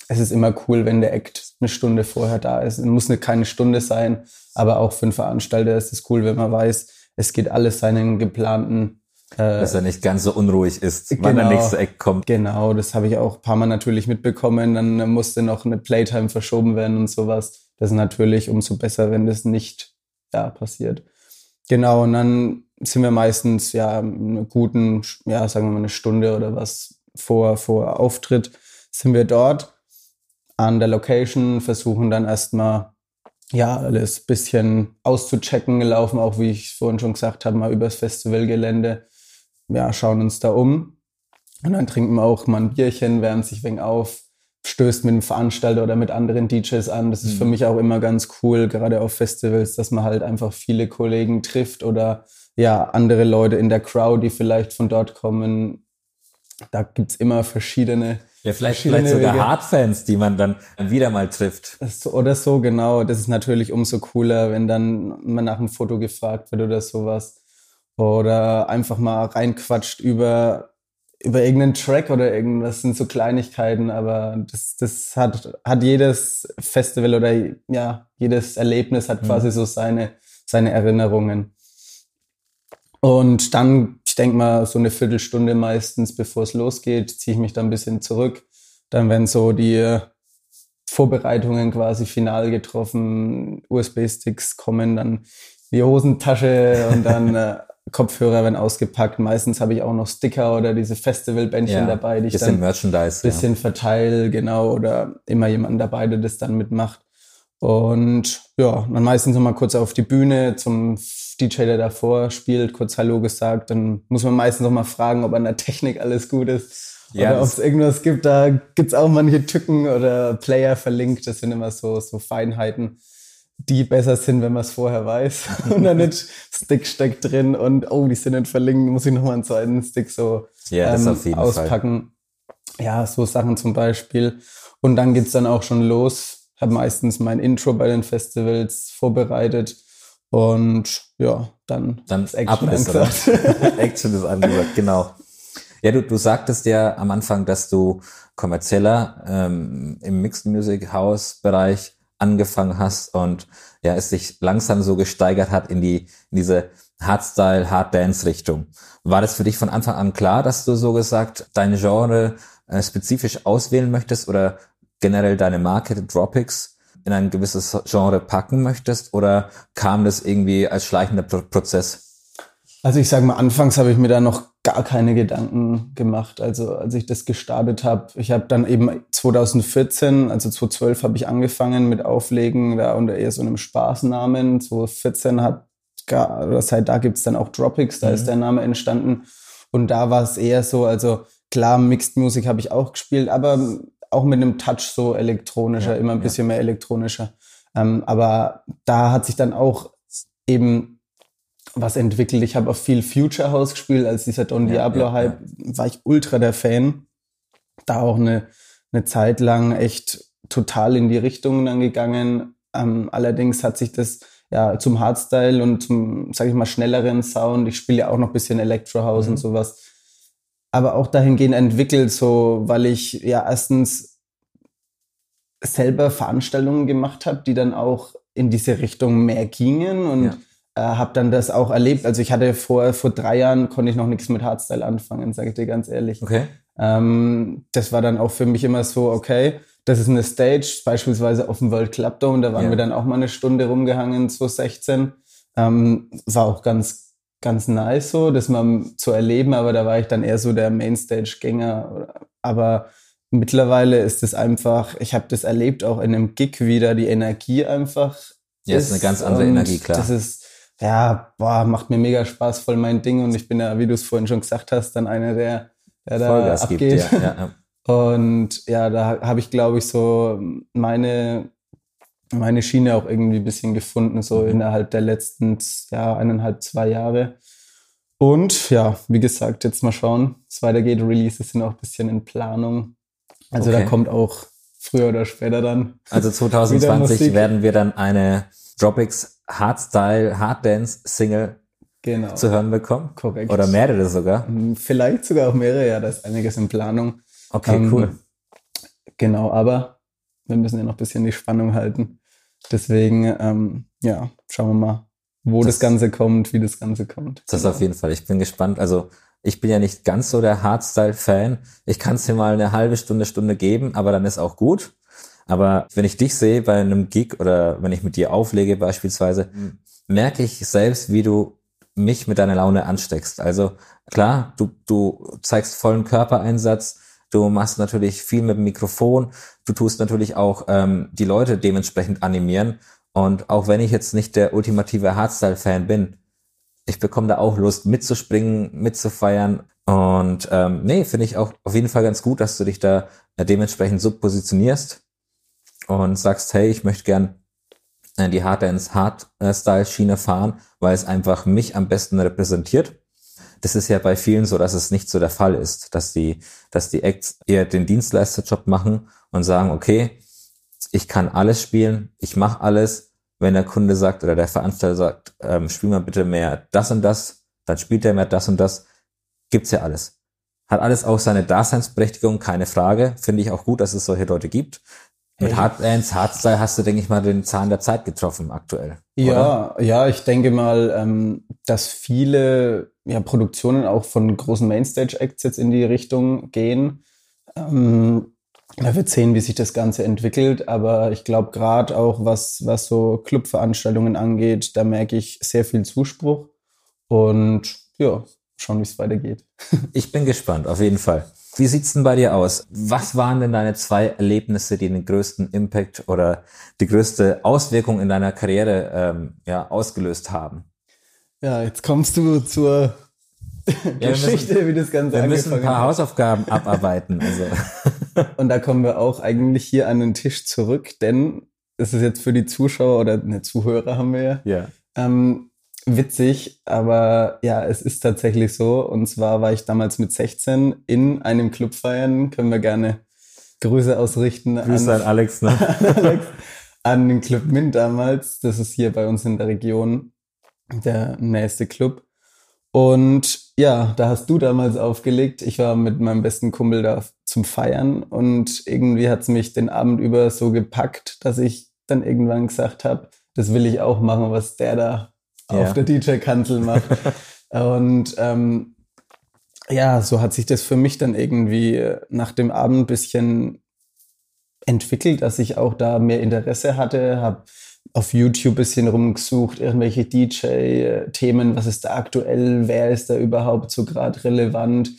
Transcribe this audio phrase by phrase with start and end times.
[0.09, 2.79] es ist immer cool, wenn der Act eine Stunde vorher da ist.
[2.79, 6.53] Es muss keine Stunde sein, aber auch für einen Veranstalter ist es cool, wenn man
[6.53, 9.03] weiß, es geht alles seinen geplanten
[9.37, 12.27] dass er nicht ganz so unruhig ist, genau, wann der nächste Eck kommt.
[12.27, 14.75] Genau, das habe ich auch ein paar Mal natürlich mitbekommen.
[14.75, 17.71] Dann musste noch eine Playtime verschoben werden und sowas.
[17.77, 19.95] Das ist natürlich umso besser, wenn das nicht
[20.33, 21.03] ja, passiert.
[21.69, 26.37] Genau, und dann sind wir meistens ja eine guten, ja, sagen wir mal eine Stunde
[26.37, 28.53] oder was vor, vor Auftritt
[28.91, 29.75] sind wir dort
[30.57, 32.93] an der Location, versuchen dann erstmal
[33.53, 39.09] ja, alles bisschen auszuchecken, laufen auch, wie ich vorhin schon gesagt habe, mal übers Festivalgelände.
[39.69, 40.99] Ja, schauen uns da um.
[41.65, 44.23] Und dann trinken wir auch mal ein Bierchen, wärmen sich wegen auf,
[44.67, 47.11] stößt mit dem Veranstalter oder mit anderen DJs an.
[47.11, 47.39] Das ist mhm.
[47.39, 51.43] für mich auch immer ganz cool, gerade auf Festivals, dass man halt einfach viele Kollegen
[51.43, 52.25] trifft oder
[52.57, 55.87] ja, andere Leute in der Crowd, die vielleicht von dort kommen.
[56.71, 59.45] Da gibt's immer verschiedene ja, vielleicht, vielleicht sogar Wege.
[59.45, 61.79] Hardfans, die man dann wieder mal trifft.
[62.05, 63.03] Oder so, genau.
[63.03, 67.43] Das ist natürlich umso cooler, wenn dann mal nach einem Foto gefragt wird oder sowas.
[67.97, 70.71] Oder einfach mal reinquatscht über,
[71.19, 72.77] über irgendeinen Track oder irgendwas.
[72.77, 77.33] Das sind so Kleinigkeiten, aber das, das hat, hat jedes Festival oder
[77.69, 79.27] ja, jedes Erlebnis hat mhm.
[79.27, 80.13] quasi so seine,
[80.45, 81.55] seine Erinnerungen.
[83.01, 87.53] Und dann ich denke mal, so eine Viertelstunde meistens, bevor es losgeht, ziehe ich mich
[87.53, 88.47] dann ein bisschen zurück.
[88.89, 89.99] Dann werden so die
[90.89, 95.27] Vorbereitungen quasi final getroffen, USB-Sticks kommen, dann
[95.71, 97.59] die Hosentasche und dann äh,
[97.93, 99.19] Kopfhörer werden ausgepackt.
[99.19, 102.61] Meistens habe ich auch noch Sticker oder diese Festivalbändchen ja, dabei, die ich bisschen dann
[102.61, 103.61] Merchandise, bisschen ja.
[103.61, 107.01] verteile, genau, oder immer jemanden dabei, der das dann mitmacht.
[107.59, 110.99] Und ja, dann meistens noch mal kurz auf die Bühne zum
[111.41, 113.71] DJ, der davor spielt, kurz Hallo gesagt.
[113.71, 116.95] Dann muss man meistens noch mal fragen, ob an der Technik alles gut ist.
[117.13, 118.25] Ja, oder ob es irgendwas gibt.
[118.25, 121.27] Da gibt's auch manche Tücken oder Player verlinkt.
[121.27, 122.99] Das sind immer so, so Feinheiten,
[123.59, 125.47] die besser sind, wenn man es vorher weiß.
[125.71, 129.23] und dann nicht Stick steckt drin und oh, die sind nicht verlinkt, muss ich noch
[129.23, 132.13] mal einen zweiten Stick so ja, ähm, auspacken.
[132.77, 132.85] Fall.
[132.85, 134.41] Ja, so Sachen zum Beispiel.
[134.81, 139.77] Und dann geht's dann auch schon los habe meistens mein Intro bei den Festivals vorbereitet
[140.31, 143.29] und ja, dann, dann ist Action angesagt.
[143.79, 145.15] Action ist angesagt, genau.
[145.83, 148.01] Ja, du, du sagtest ja am Anfang, dass du
[148.35, 153.47] kommerzieller ähm, im Mixed Music House Bereich angefangen hast und
[153.83, 156.71] ja, es sich langsam so gesteigert hat in die in diese
[157.01, 158.67] Hardstyle, Hard Dance Richtung.
[159.05, 162.83] War das für dich von Anfang an klar, dass du so gesagt dein Genre äh,
[162.83, 164.59] spezifisch auswählen möchtest oder
[165.01, 170.85] generell deine Marke Dropix in ein gewisses Genre packen möchtest oder kam das irgendwie als
[170.85, 172.03] schleichender Pro Prozess?
[172.83, 176.41] Also ich sage mal, anfangs habe ich mir da noch gar keine Gedanken gemacht.
[176.41, 181.29] Also als ich das gestartet habe, ich habe dann eben 2014, also 2012 habe ich
[181.29, 184.61] angefangen mit Auflegen, da unter eher so einem Spaßnamen.
[184.61, 185.69] 2014 hat
[186.09, 188.15] gar, oder seit da gibt's dann auch Dropix, da mhm.
[188.15, 189.27] ist der Name entstanden.
[189.71, 193.79] Und da war es eher so, also klar, Mixed Music habe ich auch gespielt, aber
[194.11, 196.49] auch mit einem Touch so elektronischer, ja, immer ein bisschen ja.
[196.49, 197.35] mehr elektronischer.
[197.77, 199.93] Ähm, aber da hat sich dann auch
[200.49, 200.96] eben
[201.77, 202.43] was entwickelt.
[202.43, 205.39] Ich habe auch viel Future House gespielt, als dieser Don Diablo-Hype
[205.77, 207.07] war ich ultra der Fan.
[207.85, 208.49] Da auch eine,
[208.93, 212.55] eine Zeit lang echt total in die Richtung dann gegangen.
[212.75, 217.69] Ähm, allerdings hat sich das ja zum Hardstyle und zum, sag ich mal, schnelleren Sound.
[217.69, 219.33] Ich spiele ja auch noch bisschen Electro House mhm.
[219.33, 219.83] und sowas
[220.77, 224.21] aber auch dahingehend entwickelt, so weil ich ja erstens
[225.65, 230.37] selber Veranstaltungen gemacht habe, die dann auch in diese Richtung mehr gingen und ja.
[230.77, 232.07] Äh, habe dann das auch erlebt.
[232.07, 235.49] Also ich hatte vor vor drei Jahren konnte ich noch nichts mit Hardstyle anfangen, sage
[235.49, 236.23] ich dir ganz ehrlich.
[236.23, 236.43] Okay.
[236.79, 241.49] Ähm, das war dann auch für mich immer so, okay, das ist eine Stage, beispielsweise
[241.49, 242.71] auf dem World Club Dome, da waren ja.
[242.71, 245.13] wir dann auch mal eine Stunde rumgehangen, 2016.
[245.57, 247.07] Ähm, war auch ganz
[247.43, 250.71] ganz nice so, das mal zu erleben, aber da war ich dann eher so der
[250.71, 252.09] Mainstage-Gänger.
[252.43, 252.87] Aber
[253.31, 257.65] mittlerweile ist es einfach, ich habe das erlebt, auch in einem Gig wieder, die Energie
[257.65, 258.19] einfach.
[258.65, 259.99] Ja, ist, ist eine ganz andere Energie, klar.
[259.99, 260.46] Das ist,
[260.81, 263.25] ja, boah, macht mir mega Spaß, voll mein Ding.
[263.25, 265.71] Und ich bin ja, wie du es vorhin schon gesagt hast, dann einer, der,
[266.09, 266.79] der da Vollgas abgeht.
[266.79, 267.51] Gibt, ja, ja.
[267.89, 270.41] Und ja, da habe ich, glaube ich, so
[270.73, 271.51] meine
[272.33, 274.49] meine Schiene auch irgendwie ein bisschen gefunden, so mhm.
[274.49, 275.59] innerhalb der letzten
[275.91, 277.37] ja, eineinhalb, zwei Jahre.
[278.19, 281.01] Und ja, wie gesagt, jetzt mal schauen, es weitergeht.
[281.01, 282.97] Releases sind auch ein bisschen in Planung.
[283.51, 283.83] Also okay.
[283.83, 284.47] da kommt auch
[284.79, 286.01] früher oder später dann.
[286.11, 288.47] Also 2020 werden wir dann eine
[288.81, 291.61] Dropix Hardstyle, Harddance Single
[292.03, 292.35] genau.
[292.35, 293.11] zu hören bekommen.
[293.15, 293.53] Korrekt.
[293.53, 294.47] Oder mehrere sogar.
[294.47, 297.21] Hm, vielleicht sogar auch mehrere, ja, da ist einiges in Planung.
[297.51, 298.19] Okay, ähm, cool.
[299.17, 300.01] Genau, aber
[300.47, 302.19] wir müssen ja noch ein bisschen die Spannung halten.
[302.71, 305.07] Deswegen, ähm, ja, schauen wir mal,
[305.45, 307.43] wo das, das, Ganze kommt, wie das Ganze kommt.
[307.49, 307.75] Das genau.
[307.75, 308.13] auf jeden Fall.
[308.13, 308.79] Ich bin gespannt.
[308.79, 309.11] Also
[309.43, 311.59] ich bin ja nicht ganz so der Hardstyle-Fan.
[311.85, 314.96] Ich kann es dir mal eine halbe Stunde, Stunde geben, aber dann ist auch gut.
[315.47, 319.49] Aber wenn ich dich sehe bei einem Gig oder wenn ich mit dir auflege beispielsweise,
[319.53, 319.79] mhm.
[320.09, 321.59] merke ich selbst, wie du
[321.95, 323.41] mich mit deiner Laune ansteckst.
[323.41, 323.73] Also
[324.11, 327.01] klar, du, du zeigst vollen Körpereinsatz,
[327.31, 329.33] du machst natürlich viel mit dem Mikrofon,
[329.65, 332.81] du tust natürlich auch ähm, die Leute dementsprechend animieren.
[333.13, 336.17] Und auch wenn ich jetzt nicht der ultimative Hardstyle-Fan bin,
[336.85, 339.63] ich bekomme da auch Lust mitzuspringen, mitzufeiern.
[339.87, 343.09] Und ähm, nee, finde ich auch auf jeden Fall ganz gut, dass du dich da
[343.37, 345.06] äh, dementsprechend so positionierst
[345.87, 347.43] und sagst, hey, ich möchte gern
[348.17, 352.97] äh, die Hard Dance Hardstyle Schiene fahren, weil es einfach mich am besten repräsentiert.
[353.61, 356.41] Das ist ja bei vielen so, dass es nicht so der Fall ist, dass die,
[356.71, 360.21] dass die Acts eher den Dienstleisterjob machen und sagen, okay,
[360.93, 365.35] ich kann alles spielen, ich mache alles, wenn der Kunde sagt oder der Veranstalter sagt,
[365.41, 368.87] ähm, spiel mal bitte mehr das und das, dann spielt er mehr das und das,
[369.51, 370.21] gibt's ja alles.
[370.69, 373.15] Hat alles auch seine Daseinsberechtigung, keine Frage.
[373.21, 374.83] Finde ich auch gut, dass es solche Leute gibt.
[375.39, 378.97] Mit Hard Dance, Hardstyle hast du, denke ich mal, den Zahn der Zeit getroffen aktuell.
[379.17, 379.83] Ja, oder?
[379.83, 385.71] ja, ich denke mal, ähm, dass viele ja, Produktionen auch von großen Mainstage-Acts jetzt in
[385.71, 387.05] die Richtung gehen.
[387.55, 388.37] Ähm,
[388.77, 392.87] da wird sehen, wie sich das Ganze entwickelt, aber ich glaube gerade auch, was, was
[392.87, 396.49] so Clubveranstaltungen angeht, da merke ich sehr viel Zuspruch
[397.09, 398.25] und ja,
[398.57, 399.45] schauen, wie es weitergeht.
[399.93, 401.31] Ich bin gespannt, auf jeden Fall.
[401.57, 402.67] Wie sieht's denn bei dir aus?
[402.71, 406.45] Was waren denn deine zwei Erlebnisse, die den größten Impact oder
[406.81, 410.65] die größte Auswirkung in deiner Karriere ähm, ja, ausgelöst haben?
[411.41, 412.95] Ja, jetzt kommst du zur
[414.01, 415.85] ja, Geschichte, müssen, wie das Ganze Wir müssen ein paar hat.
[415.85, 417.21] Hausaufgaben abarbeiten.
[417.21, 417.45] Also.
[418.37, 421.47] Und da kommen wir auch eigentlich hier an den Tisch zurück, denn
[421.79, 424.41] es ist jetzt für die Zuschauer oder ne, Zuhörer haben wir ja.
[424.45, 424.69] ja.
[424.95, 425.51] Ähm,
[425.87, 428.87] witzig, aber ja, es ist tatsächlich so.
[428.87, 432.31] Und zwar war ich damals mit 16 in einem Club feiern.
[432.31, 433.01] Können wir gerne
[433.61, 435.51] Grüße ausrichten Grüße an, an Alex, ne?
[435.79, 436.27] an Alex,
[436.83, 438.41] an den Club Mint damals.
[438.41, 440.13] Das ist hier bei uns in der Region
[440.73, 442.03] der nächste Club.
[442.73, 445.41] Und ja, da hast du damals aufgelegt.
[445.41, 449.71] Ich war mit meinem besten Kumpel da zum Feiern und irgendwie hat es mich den
[449.71, 454.31] Abend über so gepackt, dass ich dann irgendwann gesagt habe, das will ich auch machen,
[454.31, 455.15] was der da
[455.51, 455.63] ja.
[455.63, 456.85] auf der DJ-Kanzel macht.
[457.51, 458.77] und ähm,
[459.69, 463.63] ja, so hat sich das für mich dann irgendwie nach dem Abend ein bisschen
[464.67, 467.45] entwickelt, dass ich auch da mehr Interesse hatte, habe
[467.93, 473.71] auf YouTube ein bisschen rumgesucht, irgendwelche DJ-Themen, was ist da aktuell, wer ist da überhaupt
[473.71, 474.91] so gerade relevant.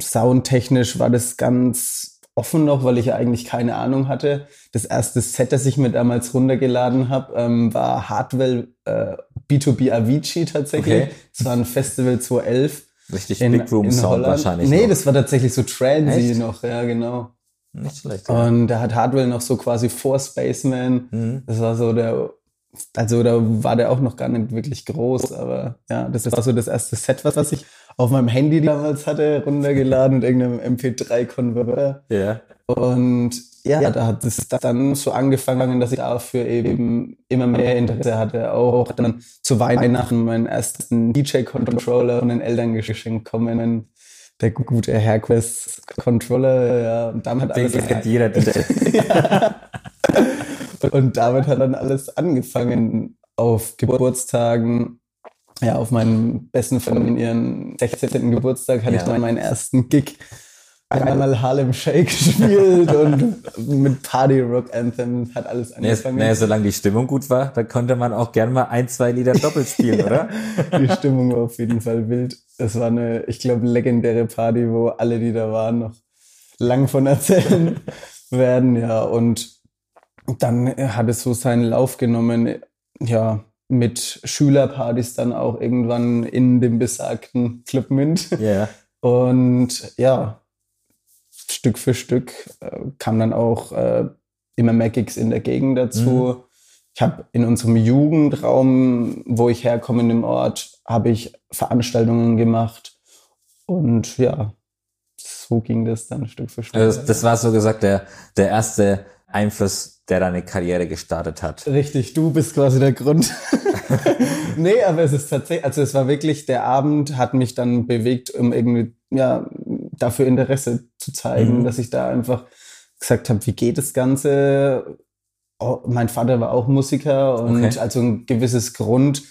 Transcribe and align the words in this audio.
Soundtechnisch 0.00 0.98
war 0.98 1.08
das 1.08 1.36
ganz 1.36 2.20
offen 2.34 2.64
noch, 2.64 2.84
weil 2.84 2.98
ich 2.98 3.06
ja 3.06 3.16
eigentlich 3.16 3.44
keine 3.44 3.76
Ahnung 3.76 4.08
hatte. 4.08 4.48
Das 4.72 4.84
erste 4.84 5.20
Set, 5.20 5.52
das 5.52 5.66
ich 5.66 5.78
mir 5.78 5.90
damals 5.90 6.34
runtergeladen 6.34 7.08
habe, 7.08 7.34
ähm, 7.36 7.72
war 7.72 8.08
Hardwell 8.08 8.68
äh, 8.84 9.16
B2B 9.50 9.92
Avicii 9.92 10.44
tatsächlich. 10.44 11.04
Okay. 11.04 11.10
Das 11.36 11.44
war 11.44 11.52
ein 11.52 11.64
Festival 11.64 12.20
2011. 12.20 12.82
Richtig 13.12 13.40
in, 13.40 13.52
Big 13.52 13.70
Room 13.70 13.90
Sound 13.90 14.06
Holland. 14.06 14.26
wahrscheinlich. 14.26 14.68
Nee, 14.68 14.82
noch. 14.82 14.88
das 14.88 15.06
war 15.06 15.12
tatsächlich 15.12 15.54
so 15.54 15.62
Transy 15.62 16.34
noch, 16.34 16.62
ja, 16.62 16.84
genau. 16.84 17.30
Nicht 17.72 17.98
schlecht. 17.98 18.28
Ja. 18.28 18.46
Und 18.46 18.66
da 18.68 18.80
hat 18.80 18.94
Hardwell 18.94 19.26
noch 19.26 19.40
so 19.40 19.56
quasi 19.56 19.88
vor 19.88 20.18
Spaceman. 20.18 21.08
Mhm. 21.10 21.42
Das 21.46 21.60
war 21.60 21.76
so 21.76 21.92
der, 21.92 22.30
also 22.96 23.22
da 23.22 23.38
war 23.40 23.76
der 23.76 23.90
auch 23.90 24.00
noch 24.00 24.16
gar 24.16 24.28
nicht 24.28 24.52
wirklich 24.52 24.84
groß, 24.86 25.32
aber 25.32 25.78
ja, 25.88 26.08
das 26.08 26.30
war 26.30 26.42
so 26.42 26.52
das 26.52 26.68
erste 26.68 26.96
Set, 26.96 27.24
was 27.24 27.52
ich 27.52 27.64
auf 27.96 28.10
meinem 28.10 28.28
Handy 28.28 28.60
damals 28.60 29.06
hatte, 29.06 29.42
runtergeladen 29.44 30.18
mit 30.18 30.24
irgendeinem 30.24 30.76
MP3-Konverter. 30.76 32.04
Ja. 32.10 32.40
Und 32.66 33.30
ja, 33.64 33.90
da 33.90 34.06
hat 34.06 34.24
es 34.24 34.48
dann 34.48 34.94
so 34.94 35.10
angefangen, 35.10 35.80
dass 35.80 35.90
ich 35.90 35.98
dafür 35.98 36.46
eben 36.46 37.16
immer 37.28 37.46
mehr 37.46 37.76
Interesse 37.76 38.16
hatte. 38.16 38.52
Auch 38.52 38.92
dann 38.92 39.22
zu 39.42 39.58
Weihnachten 39.58 40.24
meinen 40.24 40.46
ersten 40.46 41.12
DJ-Controller 41.12 42.20
von 42.20 42.28
den 42.28 42.40
Eltern 42.40 42.74
geschenkt 42.74 43.24
kommen 43.28 43.88
der 44.40 44.50
gute 44.50 44.96
Herquest 44.96 45.86
Controller, 45.96 46.82
ja, 46.82 47.08
und 47.08 47.26
damit 47.26 47.52
alles. 47.52 47.72
kennt 47.86 48.04
jeder 48.04 48.30
ja. 48.92 49.54
Und 50.92 51.16
damit 51.16 51.46
hat 51.46 51.60
dann 51.60 51.74
alles 51.74 52.16
angefangen 52.16 53.16
auf 53.36 53.76
Geburtstagen. 53.76 55.00
Ja, 55.62 55.76
auf 55.76 55.90
meinem 55.90 56.48
besten 56.50 56.80
Freund 56.80 57.08
in 57.08 57.16
ihren 57.16 57.78
16. 57.78 58.30
Geburtstag 58.30 58.82
hatte 58.82 58.96
ja. 58.96 59.00
ich 59.00 59.06
dann 59.06 59.20
meinen 59.20 59.38
ersten 59.38 59.88
Gig 59.88 60.18
einmal 60.88 61.40
Harlem 61.40 61.72
Shake 61.72 62.06
gespielt 62.06 62.94
und 62.94 63.68
mit 63.68 64.02
Party 64.02 64.40
Rock 64.40 64.72
Anthem 64.74 65.34
hat 65.34 65.46
alles 65.46 65.72
angefangen. 65.72 66.18
Naja, 66.18 66.34
solange 66.34 66.64
die 66.64 66.72
Stimmung 66.72 67.06
gut 67.06 67.28
war, 67.28 67.52
da 67.52 67.64
konnte 67.64 67.96
man 67.96 68.12
auch 68.12 68.32
gern 68.32 68.52
mal 68.52 68.64
ein, 68.64 68.88
zwei 68.88 69.12
Lieder 69.12 69.32
doppelt 69.32 69.68
spielen, 69.68 70.00
oder? 70.06 70.28
die 70.78 70.88
Stimmung 70.88 71.32
war 71.32 71.42
auf 71.44 71.58
jeden 71.58 71.80
Fall 71.80 72.08
wild. 72.08 72.36
Es 72.58 72.78
war 72.78 72.86
eine, 72.86 73.24
ich 73.24 73.40
glaube, 73.40 73.66
legendäre 73.66 74.26
Party, 74.26 74.70
wo 74.70 74.88
alle, 74.88 75.18
die 75.18 75.32
da 75.32 75.50
waren, 75.50 75.80
noch 75.80 75.94
lang 76.58 76.88
von 76.88 77.06
erzählen 77.06 77.80
werden, 78.30 78.76
ja. 78.76 79.02
Und 79.02 79.56
dann 80.38 80.68
hat 80.68 81.08
es 81.08 81.22
so 81.22 81.34
seinen 81.34 81.64
Lauf 81.64 81.98
genommen, 81.98 82.60
ja, 83.00 83.44
mit 83.68 84.20
Schülerpartys 84.24 85.14
dann 85.14 85.32
auch 85.32 85.60
irgendwann 85.60 86.22
in 86.24 86.60
dem 86.60 86.78
besagten 86.78 87.64
Club 87.64 87.90
Mint. 87.90 88.30
Yeah. 88.38 88.68
Und 89.00 89.94
ja, 89.98 90.40
Stück 91.30 91.78
für 91.78 91.94
Stück 91.94 92.32
äh, 92.60 92.78
kam 92.98 93.18
dann 93.18 93.32
auch 93.32 93.72
äh, 93.72 94.08
immer 94.56 94.72
mehr 94.72 94.90
Gigs 94.90 95.16
in 95.16 95.30
der 95.30 95.40
Gegend 95.40 95.78
dazu. 95.78 96.44
ich 96.94 97.02
habe 97.02 97.26
in 97.32 97.44
unserem 97.44 97.76
Jugendraum, 97.76 99.22
wo 99.26 99.48
ich 99.48 99.64
herkomme 99.64 100.00
in 100.00 100.08
dem 100.08 100.24
Ort, 100.24 100.78
habe 100.86 101.10
ich 101.10 101.34
Veranstaltungen 101.50 102.36
gemacht 102.36 102.96
und 103.66 104.16
ja, 104.18 104.52
so 105.16 105.60
ging 105.60 105.84
das 105.84 106.08
dann 106.08 106.26
Stück 106.26 106.50
für 106.50 106.62
Stück. 106.62 106.80
Also 106.80 107.02
das 107.02 107.22
war 107.22 107.36
so 107.36 107.52
gesagt 107.52 107.82
der, 107.82 108.06
der 108.36 108.48
erste 108.48 109.04
Einfluss, 109.26 109.95
der 110.08 110.20
deine 110.20 110.42
Karriere 110.42 110.86
gestartet 110.86 111.42
hat. 111.42 111.66
Richtig, 111.66 112.14
du 112.14 112.30
bist 112.30 112.54
quasi 112.54 112.78
der 112.78 112.92
Grund. 112.92 113.32
nee, 114.56 114.82
aber 114.82 115.02
es 115.02 115.12
ist 115.12 115.28
tatsächlich, 115.28 115.64
also 115.64 115.82
es 115.82 115.94
war 115.94 116.08
wirklich, 116.08 116.46
der 116.46 116.64
Abend 116.64 117.16
hat 117.16 117.34
mich 117.34 117.54
dann 117.54 117.86
bewegt, 117.86 118.30
um 118.30 118.52
irgendwie, 118.52 118.94
ja, 119.10 119.48
dafür 119.98 120.26
Interesse 120.26 120.88
zu 120.98 121.12
zeigen, 121.12 121.60
mhm. 121.60 121.64
dass 121.64 121.78
ich 121.78 121.90
da 121.90 122.08
einfach 122.08 122.44
gesagt 122.98 123.30
habe, 123.30 123.44
wie 123.46 123.52
geht 123.52 123.78
das 123.78 123.92
Ganze? 123.92 124.98
Oh, 125.58 125.80
mein 125.86 126.08
Vater 126.08 126.40
war 126.40 126.52
auch 126.52 126.68
Musiker 126.68 127.40
und 127.42 127.64
okay. 127.64 127.78
also 127.78 128.00
ein 128.00 128.26
gewisses 128.26 128.74
Grund, 128.74 129.22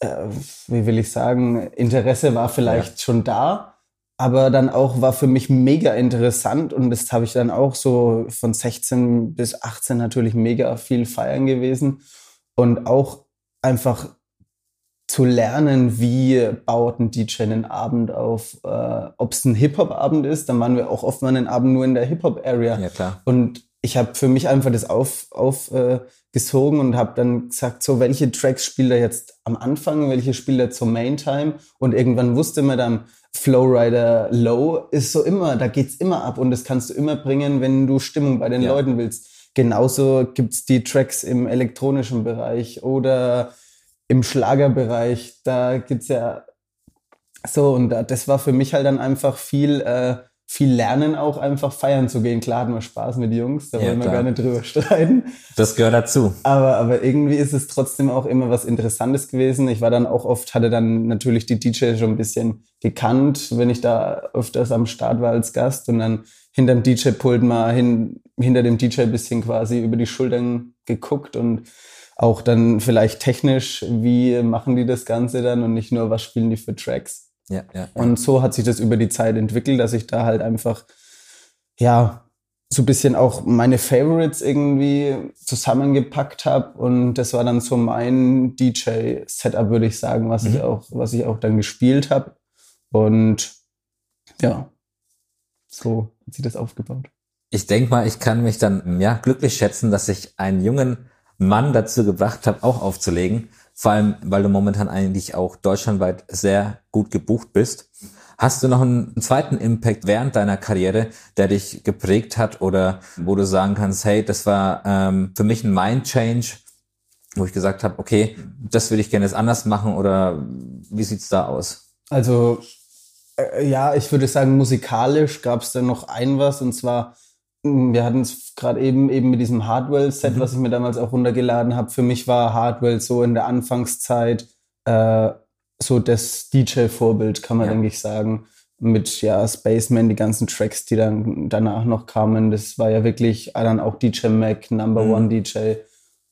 äh, 0.00 0.28
wie 0.68 0.86
will 0.86 0.98
ich 0.98 1.12
sagen, 1.12 1.70
Interesse 1.72 2.34
war 2.34 2.48
vielleicht 2.48 2.92
ja. 2.92 2.98
schon 2.98 3.24
da 3.24 3.75
aber 4.18 4.50
dann 4.50 4.70
auch 4.70 5.00
war 5.00 5.12
für 5.12 5.26
mich 5.26 5.50
mega 5.50 5.92
interessant 5.94 6.72
und 6.72 6.90
das 6.90 7.12
habe 7.12 7.24
ich 7.24 7.32
dann 7.32 7.50
auch 7.50 7.74
so 7.74 8.26
von 8.28 8.54
16 8.54 9.34
bis 9.34 9.62
18 9.62 9.96
natürlich 9.98 10.34
mega 10.34 10.76
viel 10.76 11.04
feiern 11.04 11.46
gewesen 11.46 12.00
und 12.54 12.86
auch 12.86 13.26
einfach 13.62 14.16
zu 15.08 15.24
lernen, 15.24 16.00
wie 16.00 16.48
baut 16.64 16.98
ein 16.98 17.10
DJ 17.10 17.44
einen 17.44 17.64
Abend 17.64 18.10
auf, 18.10 18.58
äh, 18.64 19.08
ob 19.18 19.32
es 19.32 19.44
ein 19.44 19.54
Hip-Hop-Abend 19.54 20.26
ist, 20.26 20.48
dann 20.48 20.58
waren 20.58 20.76
wir 20.76 20.90
auch 20.90 21.04
oft 21.04 21.22
mal 21.22 21.28
einen 21.28 21.46
Abend 21.46 21.74
nur 21.74 21.84
in 21.84 21.94
der 21.94 22.04
Hip-Hop-Area. 22.04 22.78
Ja, 22.78 22.88
klar. 22.88 23.22
Und 23.24 23.64
ich 23.82 23.96
habe 23.96 24.14
für 24.14 24.26
mich 24.26 24.48
einfach 24.48 24.72
das 24.72 24.88
auf, 24.88 25.26
auf 25.30 25.70
äh, 25.70 26.00
und 26.54 26.96
habe 26.96 27.14
dann 27.14 27.48
gesagt, 27.48 27.82
so 27.82 27.98
welche 27.98 28.30
Tracks 28.30 28.66
spielt 28.66 28.90
er 28.90 28.98
jetzt 28.98 29.40
am 29.44 29.56
Anfang, 29.56 30.10
welche 30.10 30.34
spielt 30.34 30.60
er 30.60 30.70
zur 30.70 30.86
Main 30.86 31.16
Time 31.16 31.54
und 31.78 31.94
irgendwann 31.94 32.36
wusste 32.36 32.60
man 32.60 32.76
dann, 32.76 33.04
Flowrider 33.36 34.28
Low 34.30 34.88
ist 34.90 35.12
so 35.12 35.22
immer, 35.22 35.56
da 35.56 35.68
geht's 35.68 35.94
immer 35.96 36.24
ab 36.24 36.38
und 36.38 36.50
das 36.50 36.64
kannst 36.64 36.90
du 36.90 36.94
immer 36.94 37.16
bringen, 37.16 37.60
wenn 37.60 37.86
du 37.86 37.98
Stimmung 37.98 38.38
bei 38.38 38.48
den 38.48 38.62
ja. 38.62 38.72
Leuten 38.72 38.98
willst. 38.98 39.52
Genauso 39.54 40.26
gibt's 40.34 40.64
die 40.64 40.84
Tracks 40.84 41.22
im 41.22 41.46
elektronischen 41.46 42.24
Bereich 42.24 42.82
oder 42.82 43.54
im 44.08 44.22
Schlagerbereich. 44.22 45.40
Da 45.44 45.78
gibt's 45.78 46.08
ja 46.08 46.44
so 47.46 47.72
und 47.74 47.90
das 47.90 48.28
war 48.28 48.38
für 48.38 48.52
mich 48.52 48.74
halt 48.74 48.86
dann 48.86 48.98
einfach 48.98 49.36
viel 49.36 49.80
äh, 49.80 50.16
viel 50.48 50.72
lernen, 50.72 51.16
auch 51.16 51.38
einfach 51.38 51.72
feiern 51.72 52.08
zu 52.08 52.22
gehen. 52.22 52.40
Klar 52.40 52.60
hatten 52.60 52.74
wir 52.74 52.80
Spaß 52.80 53.16
mit 53.16 53.32
Jungs, 53.32 53.70
da 53.70 53.78
ja, 53.78 53.88
wollen 53.88 54.02
wir 54.02 54.10
gar 54.10 54.22
nicht 54.22 54.38
drüber 54.38 54.62
streiten. 54.62 55.24
Das 55.56 55.74
gehört 55.74 55.94
dazu. 55.94 56.34
Aber, 56.44 56.76
aber 56.76 57.02
irgendwie 57.02 57.34
ist 57.34 57.52
es 57.52 57.66
trotzdem 57.66 58.10
auch 58.10 58.26
immer 58.26 58.48
was 58.48 58.64
Interessantes 58.64 59.28
gewesen. 59.28 59.66
Ich 59.68 59.80
war 59.80 59.90
dann 59.90 60.06
auch 60.06 60.24
oft, 60.24 60.54
hatte 60.54 60.70
dann 60.70 61.08
natürlich 61.08 61.46
die 61.46 61.58
DJ 61.58 61.96
schon 61.96 62.10
ein 62.10 62.16
bisschen 62.16 62.64
gekannt, 62.80 63.58
wenn 63.58 63.70
ich 63.70 63.80
da 63.80 64.22
öfters 64.34 64.70
am 64.70 64.86
Start 64.86 65.20
war 65.20 65.32
als 65.32 65.52
Gast 65.52 65.88
und 65.88 65.98
dann 65.98 66.24
hinterm 66.52 66.82
DJ-Pult 66.82 67.42
mal 67.42 67.74
hin, 67.74 68.20
hinter 68.40 68.62
dem 68.62 68.78
DJ 68.78 69.02
ein 69.02 69.12
bisschen 69.12 69.42
quasi 69.42 69.80
über 69.80 69.96
die 69.96 70.06
Schultern 70.06 70.74
geguckt 70.86 71.34
und 71.34 71.62
auch 72.16 72.40
dann 72.40 72.80
vielleicht 72.80 73.20
technisch, 73.20 73.84
wie 73.88 74.42
machen 74.42 74.76
die 74.76 74.86
das 74.86 75.04
Ganze 75.04 75.42
dann 75.42 75.62
und 75.62 75.74
nicht 75.74 75.92
nur, 75.92 76.08
was 76.08 76.22
spielen 76.22 76.50
die 76.50 76.56
für 76.56 76.74
Tracks. 76.74 77.25
Ja, 77.48 77.64
ja, 77.74 77.88
Und 77.94 78.18
so 78.18 78.42
hat 78.42 78.54
sich 78.54 78.64
das 78.64 78.80
über 78.80 78.96
die 78.96 79.08
Zeit 79.08 79.36
entwickelt, 79.36 79.78
dass 79.78 79.92
ich 79.92 80.06
da 80.06 80.24
halt 80.24 80.42
einfach, 80.42 80.84
ja, 81.78 82.26
so 82.68 82.82
ein 82.82 82.86
bisschen 82.86 83.14
auch 83.14 83.44
meine 83.44 83.78
Favorites 83.78 84.42
irgendwie 84.42 85.32
zusammengepackt 85.36 86.44
habe. 86.44 86.76
Und 86.78 87.14
das 87.14 87.32
war 87.32 87.44
dann 87.44 87.60
so 87.60 87.76
mein 87.76 88.56
DJ-Setup, 88.56 89.70
würde 89.70 89.86
ich 89.86 89.98
sagen, 89.98 90.28
was 90.28 90.42
mhm. 90.42 90.56
ich 90.56 90.60
auch, 90.62 90.84
was 90.90 91.12
ich 91.12 91.24
auch 91.24 91.38
dann 91.38 91.56
gespielt 91.56 92.10
habe. 92.10 92.36
Und 92.90 93.54
ja, 94.40 94.68
so 95.68 96.12
hat 96.26 96.34
sich 96.34 96.42
das 96.42 96.56
aufgebaut. 96.56 97.06
Ich 97.50 97.66
denke 97.66 97.90
mal, 97.90 98.06
ich 98.06 98.18
kann 98.18 98.42
mich 98.42 98.58
dann 98.58 99.00
ja 99.00 99.14
glücklich 99.14 99.56
schätzen, 99.56 99.92
dass 99.92 100.08
ich 100.08 100.34
einen 100.36 100.64
jungen 100.64 101.08
Mann 101.38 101.72
dazu 101.72 102.04
gebracht 102.04 102.46
habe, 102.46 102.64
auch 102.64 102.82
aufzulegen. 102.82 103.50
Vor 103.78 103.92
allem, 103.92 104.16
weil 104.22 104.42
du 104.42 104.48
momentan 104.48 104.88
eigentlich 104.88 105.34
auch 105.34 105.54
deutschlandweit 105.54 106.24
sehr 106.28 106.78
gut 106.92 107.10
gebucht 107.10 107.52
bist. 107.52 107.90
Hast 108.38 108.62
du 108.62 108.68
noch 108.68 108.80
einen 108.80 109.20
zweiten 109.20 109.58
Impact 109.58 110.06
während 110.06 110.34
deiner 110.34 110.56
Karriere, 110.56 111.08
der 111.36 111.48
dich 111.48 111.84
geprägt 111.84 112.38
hat 112.38 112.62
oder 112.62 113.00
wo 113.18 113.34
du 113.34 113.44
sagen 113.44 113.74
kannst, 113.74 114.06
hey, 114.06 114.24
das 114.24 114.46
war 114.46 114.82
ähm, 114.86 115.32
für 115.36 115.44
mich 115.44 115.62
ein 115.62 115.74
Mind-Change, 115.74 116.52
wo 117.34 117.44
ich 117.44 117.52
gesagt 117.52 117.84
habe, 117.84 117.98
okay, 117.98 118.38
das 118.58 118.90
würde 118.90 119.02
ich 119.02 119.10
gerne 119.10 119.26
jetzt 119.26 119.34
anders 119.34 119.66
machen 119.66 119.94
oder 119.94 120.42
wie 120.90 121.04
sieht's 121.04 121.28
da 121.28 121.46
aus? 121.46 121.92
Also 122.08 122.62
äh, 123.36 123.68
ja, 123.68 123.94
ich 123.94 124.10
würde 124.10 124.26
sagen, 124.26 124.56
musikalisch 124.56 125.42
gab 125.42 125.60
es 125.60 125.72
da 125.72 125.82
noch 125.82 126.08
ein 126.08 126.38
was 126.38 126.62
und 126.62 126.72
zwar 126.72 127.14
wir 127.92 128.04
hatten 128.04 128.22
es 128.22 128.54
gerade 128.56 128.80
eben 128.80 129.10
eben 129.10 129.30
mit 129.30 129.40
diesem 129.40 129.66
Hardwell-Set, 129.66 130.36
mhm. 130.36 130.40
was 130.40 130.52
ich 130.52 130.58
mir 130.58 130.70
damals 130.70 130.96
auch 130.96 131.12
runtergeladen 131.12 131.74
habe. 131.74 131.90
Für 131.90 132.02
mich 132.02 132.26
war 132.26 132.54
Hardwell 132.54 133.00
so 133.00 133.22
in 133.22 133.34
der 133.34 133.46
Anfangszeit 133.46 134.48
äh, 134.84 135.30
so 135.82 135.98
das 135.98 136.50
DJ-Vorbild, 136.50 137.42
kann 137.42 137.58
man 137.58 137.66
ja. 137.66 137.72
denke 137.72 137.88
ich 137.88 137.98
sagen. 137.98 138.46
Mit 138.78 139.22
ja 139.22 139.46
Spaceman, 139.48 140.10
die 140.10 140.16
ganzen 140.16 140.46
Tracks, 140.46 140.84
die 140.84 140.96
dann 140.96 141.48
danach 141.48 141.84
noch 141.84 142.04
kamen, 142.04 142.50
das 142.50 142.78
war 142.78 142.90
ja 142.90 143.04
wirklich 143.04 143.52
dann 143.54 143.80
auch 143.80 143.98
DJ 143.98 144.28
Mac, 144.28 144.70
Number 144.70 145.04
mhm. 145.04 145.12
One 145.12 145.28
DJ. 145.28 145.76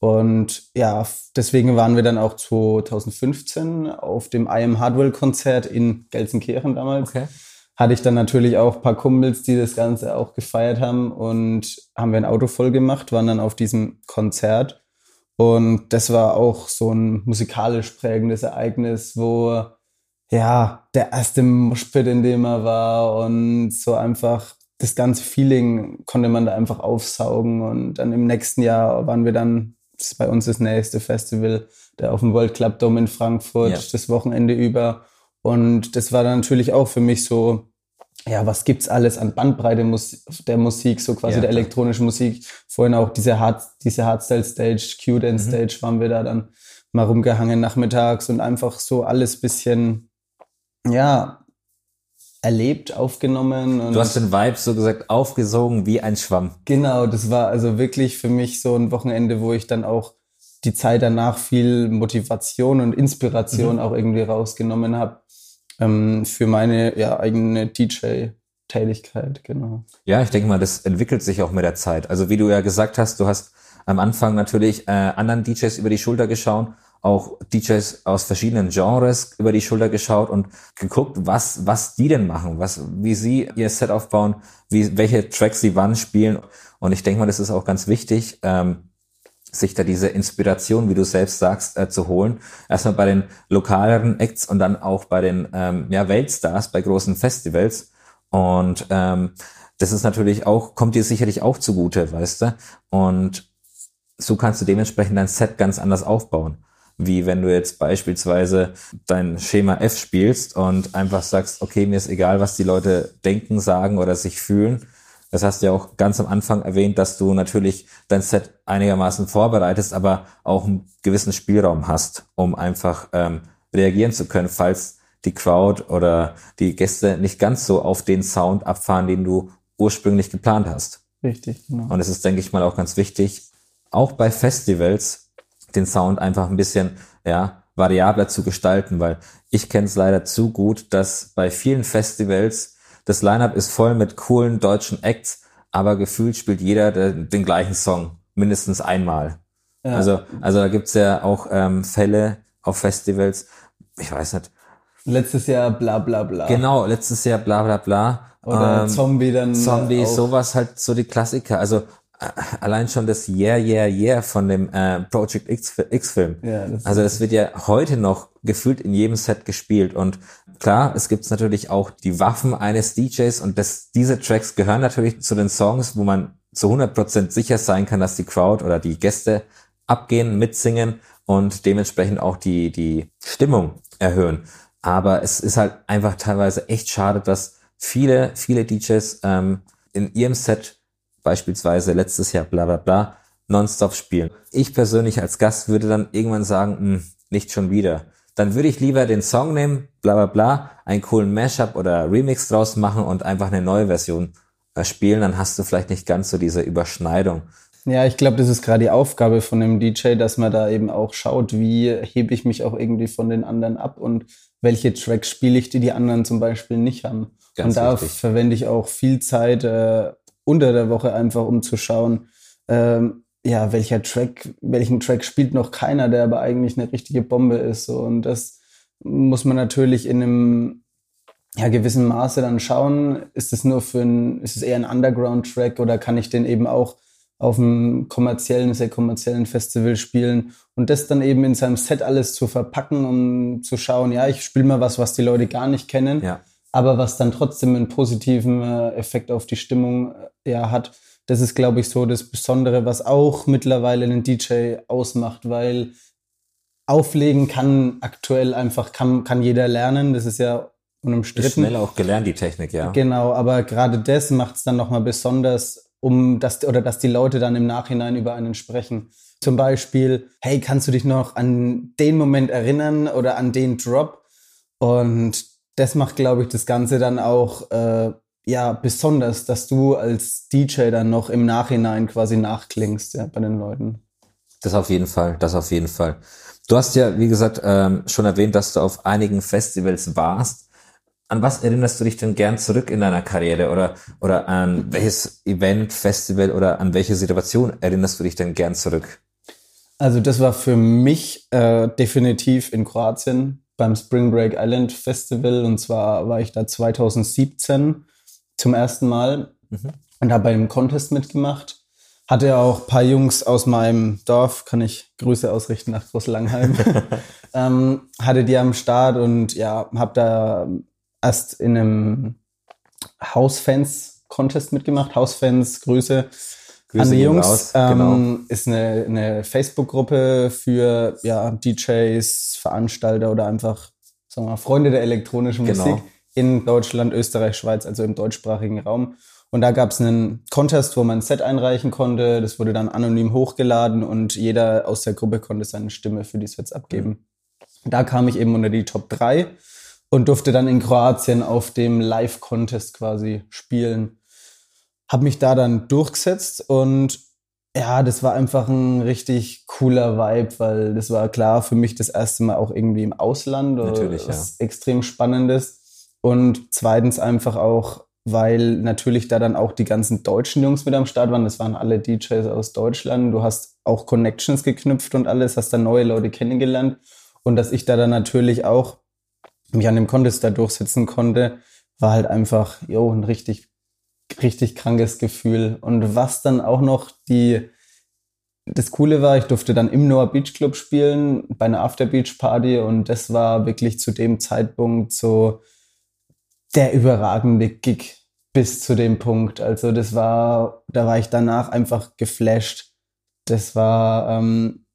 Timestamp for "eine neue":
203.49-203.87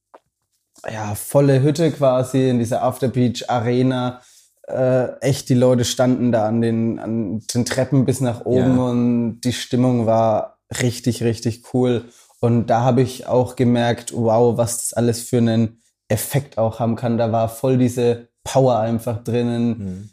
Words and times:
ja 0.89 1.13
volle 1.15 1.61
Hütte 1.61 1.91
quasi 1.91 2.49
in 2.49 2.59
dieser 2.59 2.81
After 2.83 3.09
Beach 3.09 3.49
Arena 3.49 4.21
äh, 4.69 5.19
echt, 5.21 5.49
die 5.49 5.53
Leute 5.55 5.85
standen 5.85 6.31
da 6.31 6.47
an 6.47 6.61
den, 6.61 6.99
an 6.99 7.39
den 7.53 7.65
Treppen 7.65 8.05
bis 8.05 8.21
nach 8.21 8.45
oben 8.45 8.77
Ja. 8.77 8.83
und 8.89 9.41
die 9.41 9.53
Stimmung 9.53 10.05
war 10.05 10.59
richtig, 10.81 11.23
richtig 11.23 11.73
cool. 11.73 12.05
Und 12.39 12.67
da 12.67 12.81
habe 12.81 13.01
ich 13.01 13.27
auch 13.27 13.55
gemerkt, 13.55 14.13
wow, 14.15 14.57
was 14.57 14.77
das 14.77 14.93
alles 14.93 15.21
für 15.21 15.37
einen 15.37 15.81
Effekt 16.07 16.57
auch 16.57 16.79
haben 16.79 16.95
kann. 16.95 17.17
Da 17.17 17.31
war 17.31 17.49
voll 17.49 17.77
diese 17.77 18.29
Power 18.43 18.79
einfach 18.79 19.23
drinnen. 19.23 19.67
Mhm. 19.67 20.09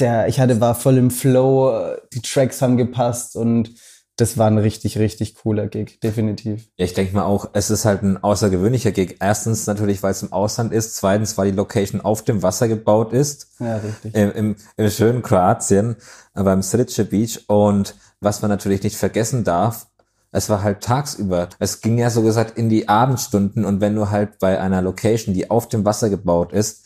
Der, 0.00 0.28
ich 0.28 0.40
hatte, 0.40 0.60
war 0.60 0.74
voll 0.74 0.96
im 0.98 1.10
Flow, 1.10 1.96
die 2.12 2.22
Tracks 2.22 2.62
haben 2.62 2.76
gepasst 2.76 3.36
und 3.36 3.70
das 4.20 4.36
war 4.36 4.48
ein 4.48 4.58
richtig, 4.58 4.98
richtig 4.98 5.34
cooler 5.34 5.66
Gig, 5.66 5.98
definitiv. 6.00 6.68
Ja, 6.76 6.84
ich 6.84 6.92
denke 6.92 7.14
mal 7.14 7.24
auch, 7.24 7.50
es 7.54 7.70
ist 7.70 7.86
halt 7.86 8.02
ein 8.02 8.22
außergewöhnlicher 8.22 8.92
Gig. 8.92 9.16
Erstens 9.20 9.66
natürlich, 9.66 10.02
weil 10.02 10.10
es 10.10 10.22
im 10.22 10.32
Ausland 10.32 10.72
ist. 10.72 10.96
Zweitens, 10.96 11.38
weil 11.38 11.50
die 11.50 11.56
Location 11.56 12.00
auf 12.00 12.22
dem 12.22 12.42
Wasser 12.42 12.68
gebaut 12.68 13.12
ist. 13.12 13.48
Ja, 13.58 13.76
richtig. 13.76 14.14
Im, 14.14 14.32
im, 14.32 14.56
im 14.76 14.90
schönen 14.90 15.22
Kroatien, 15.22 15.96
äh, 16.34 16.42
beim 16.42 16.60
Silice 16.60 17.04
Beach. 17.04 17.44
Und 17.48 17.94
was 18.20 18.42
man 18.42 18.50
natürlich 18.50 18.82
nicht 18.82 18.96
vergessen 18.96 19.42
darf, 19.42 19.86
es 20.32 20.50
war 20.50 20.62
halt 20.62 20.82
tagsüber. 20.82 21.48
Es 21.58 21.80
ging 21.80 21.98
ja 21.98 22.10
so 22.10 22.22
gesagt 22.22 22.58
in 22.58 22.68
die 22.68 22.88
Abendstunden. 22.88 23.64
Und 23.64 23.80
wenn 23.80 23.94
du 23.94 24.10
halt 24.10 24.38
bei 24.38 24.60
einer 24.60 24.82
Location, 24.82 25.34
die 25.34 25.50
auf 25.50 25.68
dem 25.68 25.84
Wasser 25.86 26.10
gebaut 26.10 26.52
ist, 26.52 26.84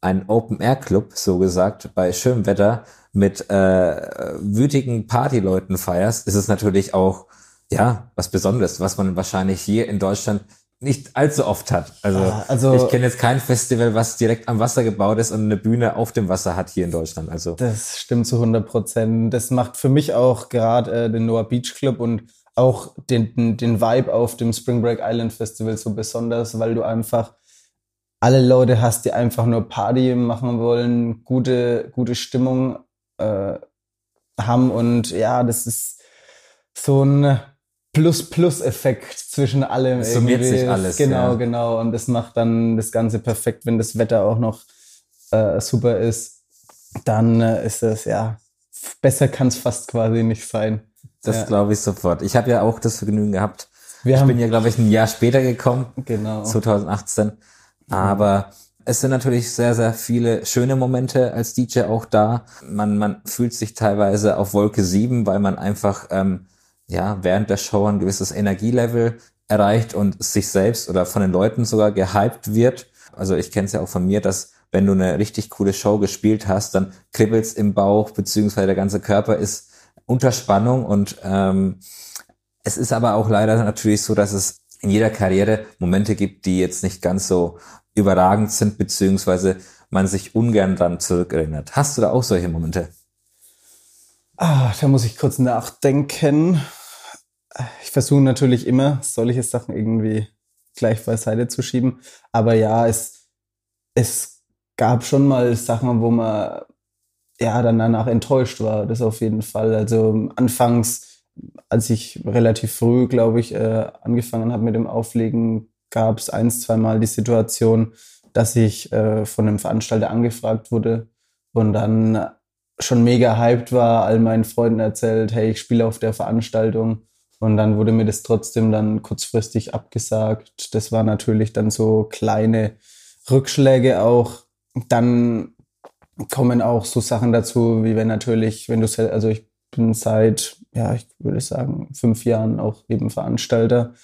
ein 0.00 0.28
Open-Air-Club, 0.28 1.12
so 1.14 1.38
gesagt, 1.38 1.90
bei 1.94 2.12
schönem 2.12 2.46
Wetter 2.46 2.84
mit 3.12 3.48
äh, 3.50 4.34
wütigen 4.40 5.06
Partyleuten 5.06 5.78
feierst, 5.78 6.26
ist 6.26 6.34
es 6.34 6.48
natürlich 6.48 6.94
auch, 6.94 7.26
ja, 7.72 8.10
was 8.14 8.30
Besonderes, 8.30 8.78
was 8.80 8.96
man 8.98 9.16
wahrscheinlich 9.16 9.60
hier 9.60 9.88
in 9.88 9.98
Deutschland 9.98 10.44
nicht 10.78 11.16
allzu 11.16 11.46
oft 11.46 11.72
hat. 11.72 11.94
Also, 12.02 12.18
Ah, 12.18 12.44
also- 12.48 12.74
ich 12.76 12.88
kenne 12.88 13.06
jetzt 13.06 13.18
kein 13.18 13.40
Festival, 13.40 13.94
was 13.94 14.18
direkt 14.18 14.46
am 14.48 14.58
Wasser 14.58 14.84
gebaut 14.84 15.18
ist 15.18 15.30
und 15.32 15.40
eine 15.44 15.56
Bühne 15.56 15.96
auf 15.96 16.12
dem 16.12 16.28
Wasser 16.28 16.54
hat 16.54 16.68
hier 16.68 16.84
in 16.84 16.90
Deutschland. 16.90 17.30
Also 17.30 17.54
Das 17.54 17.96
stimmt 17.96 18.26
zu 18.26 18.36
100 18.38 18.66
Prozent. 18.66 19.32
Das 19.32 19.50
macht 19.50 19.78
für 19.78 19.88
mich 19.88 20.12
auch 20.12 20.50
gerade 20.50 21.04
äh, 21.06 21.10
den 21.10 21.24
Noah 21.24 21.48
Beach 21.48 21.74
Club 21.74 21.98
und 21.98 22.24
auch 22.54 22.94
den, 23.08 23.56
den 23.56 23.80
Vibe 23.80 24.12
auf 24.12 24.36
dem 24.36 24.52
Spring 24.52 24.82
Break 24.82 25.00
Island 25.02 25.32
Festival 25.32 25.76
so 25.78 25.94
besonders, 25.94 26.58
weil 26.58 26.74
du 26.74 26.82
einfach 26.82 27.32
alle 28.20 28.40
Leute 28.44 28.80
hast, 28.80 29.04
die 29.04 29.12
einfach 29.12 29.46
nur 29.46 29.68
Party 29.68 30.14
machen 30.14 30.58
wollen, 30.58 31.24
gute, 31.24 31.90
gute 31.94 32.14
Stimmung 32.14 32.78
äh, 33.18 33.54
haben 34.40 34.70
und 34.70 35.10
ja, 35.10 35.42
das 35.42 35.66
ist 35.66 36.00
so 36.76 37.04
ein 37.04 37.40
Plus-Plus-Effekt 37.92 39.18
zwischen 39.18 39.64
allem. 39.64 40.00
Es 40.00 40.12
summiert 40.12 40.42
irgendwie. 40.42 40.58
sich 40.60 40.68
alles, 40.68 40.96
Genau, 40.98 41.30
ja. 41.30 41.34
genau. 41.34 41.80
Und 41.80 41.92
das 41.92 42.08
macht 42.08 42.36
dann 42.36 42.76
das 42.76 42.92
Ganze 42.92 43.18
perfekt, 43.18 43.64
wenn 43.64 43.78
das 43.78 43.96
Wetter 43.96 44.22
auch 44.22 44.38
noch 44.38 44.64
äh, 45.30 45.60
super 45.62 45.98
ist. 45.98 46.42
Dann 47.04 47.40
äh, 47.40 47.64
ist 47.64 47.82
es, 47.82 48.04
ja, 48.04 48.36
besser 49.00 49.28
kann 49.28 49.48
es 49.48 49.56
fast 49.56 49.88
quasi 49.88 50.22
nicht 50.22 50.46
sein. 50.46 50.82
das 51.22 51.36
Ja. 51.36 51.44
glaube 51.44 51.72
ich 51.72 51.80
sofort. 51.80 52.20
Ich 52.20 52.36
habe 52.36 52.50
ja 52.50 52.60
auch 52.62 52.78
das 52.78 52.98
Vergnügen 52.98 53.32
gehabt. 53.32 53.68
Wir 54.02 54.16
ich 54.16 54.22
bin 54.24 54.38
ja, 54.38 54.46
glaube 54.46 54.68
ich, 54.68 54.78
ein 54.78 54.90
Jahr 54.90 55.06
später 55.06 55.40
gekommen, 55.40 55.86
genau. 56.04 56.44
2018. 56.44 57.32
Aber 57.90 58.50
es 58.84 59.00
sind 59.00 59.10
natürlich 59.10 59.50
sehr, 59.50 59.74
sehr 59.74 59.92
viele 59.92 60.46
schöne 60.46 60.76
Momente 60.76 61.32
als 61.32 61.54
DJ 61.54 61.82
auch 61.82 62.04
da. 62.04 62.44
Man, 62.62 62.98
man 62.98 63.20
fühlt 63.24 63.52
sich 63.52 63.74
teilweise 63.74 64.36
auf 64.36 64.54
Wolke 64.54 64.84
7, 64.84 65.26
weil 65.26 65.40
man 65.40 65.58
einfach 65.58 66.06
ähm, 66.10 66.46
ja 66.86 67.18
während 67.22 67.50
der 67.50 67.56
Show 67.56 67.86
ein 67.86 67.98
gewisses 67.98 68.30
Energielevel 68.30 69.18
erreicht 69.48 69.94
und 69.94 70.22
sich 70.22 70.48
selbst 70.48 70.88
oder 70.88 71.06
von 71.06 71.22
den 71.22 71.32
Leuten 71.32 71.64
sogar 71.64 71.92
gehypt 71.92 72.54
wird. 72.54 72.86
Also 73.12 73.34
ich 73.34 73.50
kenne 73.50 73.66
es 73.66 73.72
ja 73.72 73.80
auch 73.80 73.88
von 73.88 74.06
mir, 74.06 74.20
dass 74.20 74.52
wenn 74.72 74.86
du 74.86 74.92
eine 74.92 75.18
richtig 75.18 75.50
coole 75.50 75.72
Show 75.72 75.98
gespielt 75.98 76.48
hast, 76.48 76.74
dann 76.74 76.92
kribbelt's 77.12 77.52
im 77.52 77.74
Bauch, 77.74 78.10
beziehungsweise 78.10 78.66
der 78.66 78.76
ganze 78.76 79.00
Körper 79.00 79.36
ist 79.36 79.70
unter 80.06 80.32
Spannung 80.32 80.84
und 80.84 81.16
ähm, 81.22 81.80
es 82.62 82.76
ist 82.76 82.92
aber 82.92 83.14
auch 83.14 83.28
leider 83.28 83.62
natürlich 83.62 84.02
so, 84.02 84.14
dass 84.14 84.32
es 84.32 84.58
in 84.80 84.90
jeder 84.90 85.10
Karriere 85.10 85.66
Momente 85.78 86.16
gibt, 86.16 86.46
die 86.46 86.60
jetzt 86.60 86.82
nicht 86.82 87.02
ganz 87.02 87.28
so 87.28 87.58
überragend 87.94 88.52
sind, 88.52 88.78
beziehungsweise 88.78 89.56
man 89.90 90.06
sich 90.06 90.34
ungern 90.34 90.76
dran 90.76 91.00
zurückerinnert. 91.00 91.76
Hast 91.76 91.96
du 91.96 92.02
da 92.02 92.10
auch 92.10 92.22
solche 92.22 92.48
Momente? 92.48 92.88
Ah, 94.36 94.72
da 94.80 94.88
muss 94.88 95.04
ich 95.04 95.16
kurz 95.16 95.38
nachdenken. 95.38 96.60
Ich 97.82 97.90
versuche 97.90 98.20
natürlich 98.20 98.66
immer, 98.66 98.98
solche 99.02 99.42
Sachen 99.42 99.74
irgendwie 99.74 100.28
gleich 100.74 101.04
beiseite 101.04 101.48
zu 101.48 101.62
schieben. 101.62 102.00
Aber 102.32 102.54
ja, 102.54 102.86
es, 102.86 103.28
es 103.94 104.42
gab 104.76 105.04
schon 105.04 105.26
mal 105.26 105.56
Sachen, 105.56 106.02
wo 106.02 106.10
man 106.10 106.62
ja 107.40 107.62
dann 107.62 107.78
danach 107.78 108.06
enttäuscht 108.06 108.60
war. 108.60 108.86
Das 108.86 109.00
auf 109.00 109.20
jeden 109.20 109.42
Fall. 109.42 109.74
Also 109.74 110.28
anfangs, 110.36 111.05
als 111.68 111.90
ich 111.90 112.22
relativ 112.24 112.72
früh, 112.72 113.08
glaube 113.08 113.40
ich, 113.40 113.54
äh, 113.54 113.90
angefangen 114.02 114.52
habe 114.52 114.62
mit 114.62 114.74
dem 114.74 114.86
Auflegen, 114.86 115.68
gab 115.90 116.18
es 116.18 116.30
ein, 116.30 116.50
zwei 116.50 116.76
Mal 116.76 117.00
die 117.00 117.06
Situation, 117.06 117.92
dass 118.32 118.56
ich 118.56 118.92
äh, 118.92 119.24
von 119.24 119.48
einem 119.48 119.58
Veranstalter 119.58 120.10
angefragt 120.10 120.70
wurde 120.70 121.08
und 121.52 121.72
dann 121.72 122.28
schon 122.78 123.04
mega 123.04 123.38
hyped 123.38 123.72
war, 123.72 124.04
all 124.04 124.18
meinen 124.18 124.44
Freunden 124.44 124.80
erzählt, 124.80 125.32
hey, 125.32 125.50
ich 125.50 125.60
spiele 125.60 125.86
auf 125.86 125.98
der 125.98 126.12
Veranstaltung. 126.12 127.02
Und 127.38 127.56
dann 127.56 127.76
wurde 127.76 127.92
mir 127.92 128.04
das 128.04 128.22
trotzdem 128.22 128.72
dann 128.72 129.02
kurzfristig 129.02 129.74
abgesagt. 129.74 130.74
Das 130.74 130.92
war 130.92 131.02
natürlich 131.02 131.52
dann 131.52 131.70
so 131.70 132.04
kleine 132.04 132.76
Rückschläge 133.30 134.02
auch. 134.02 134.44
Dann 134.88 135.54
kommen 136.30 136.62
auch 136.62 136.84
so 136.84 137.00
Sachen 137.00 137.32
dazu, 137.32 137.84
wie 137.84 137.96
wenn 137.96 138.08
natürlich, 138.08 138.68
wenn 138.68 138.80
du, 138.80 139.10
also 139.10 139.28
ich 139.28 139.46
bin 139.70 139.92
seit, 139.94 140.56
ja, 140.76 140.94
ich 140.94 141.06
würde 141.18 141.40
sagen, 141.40 141.88
fünf 141.94 142.24
Jahren 142.24 142.60
auch 142.60 142.84
eben 142.88 143.10
Veranstalter. 143.10 143.94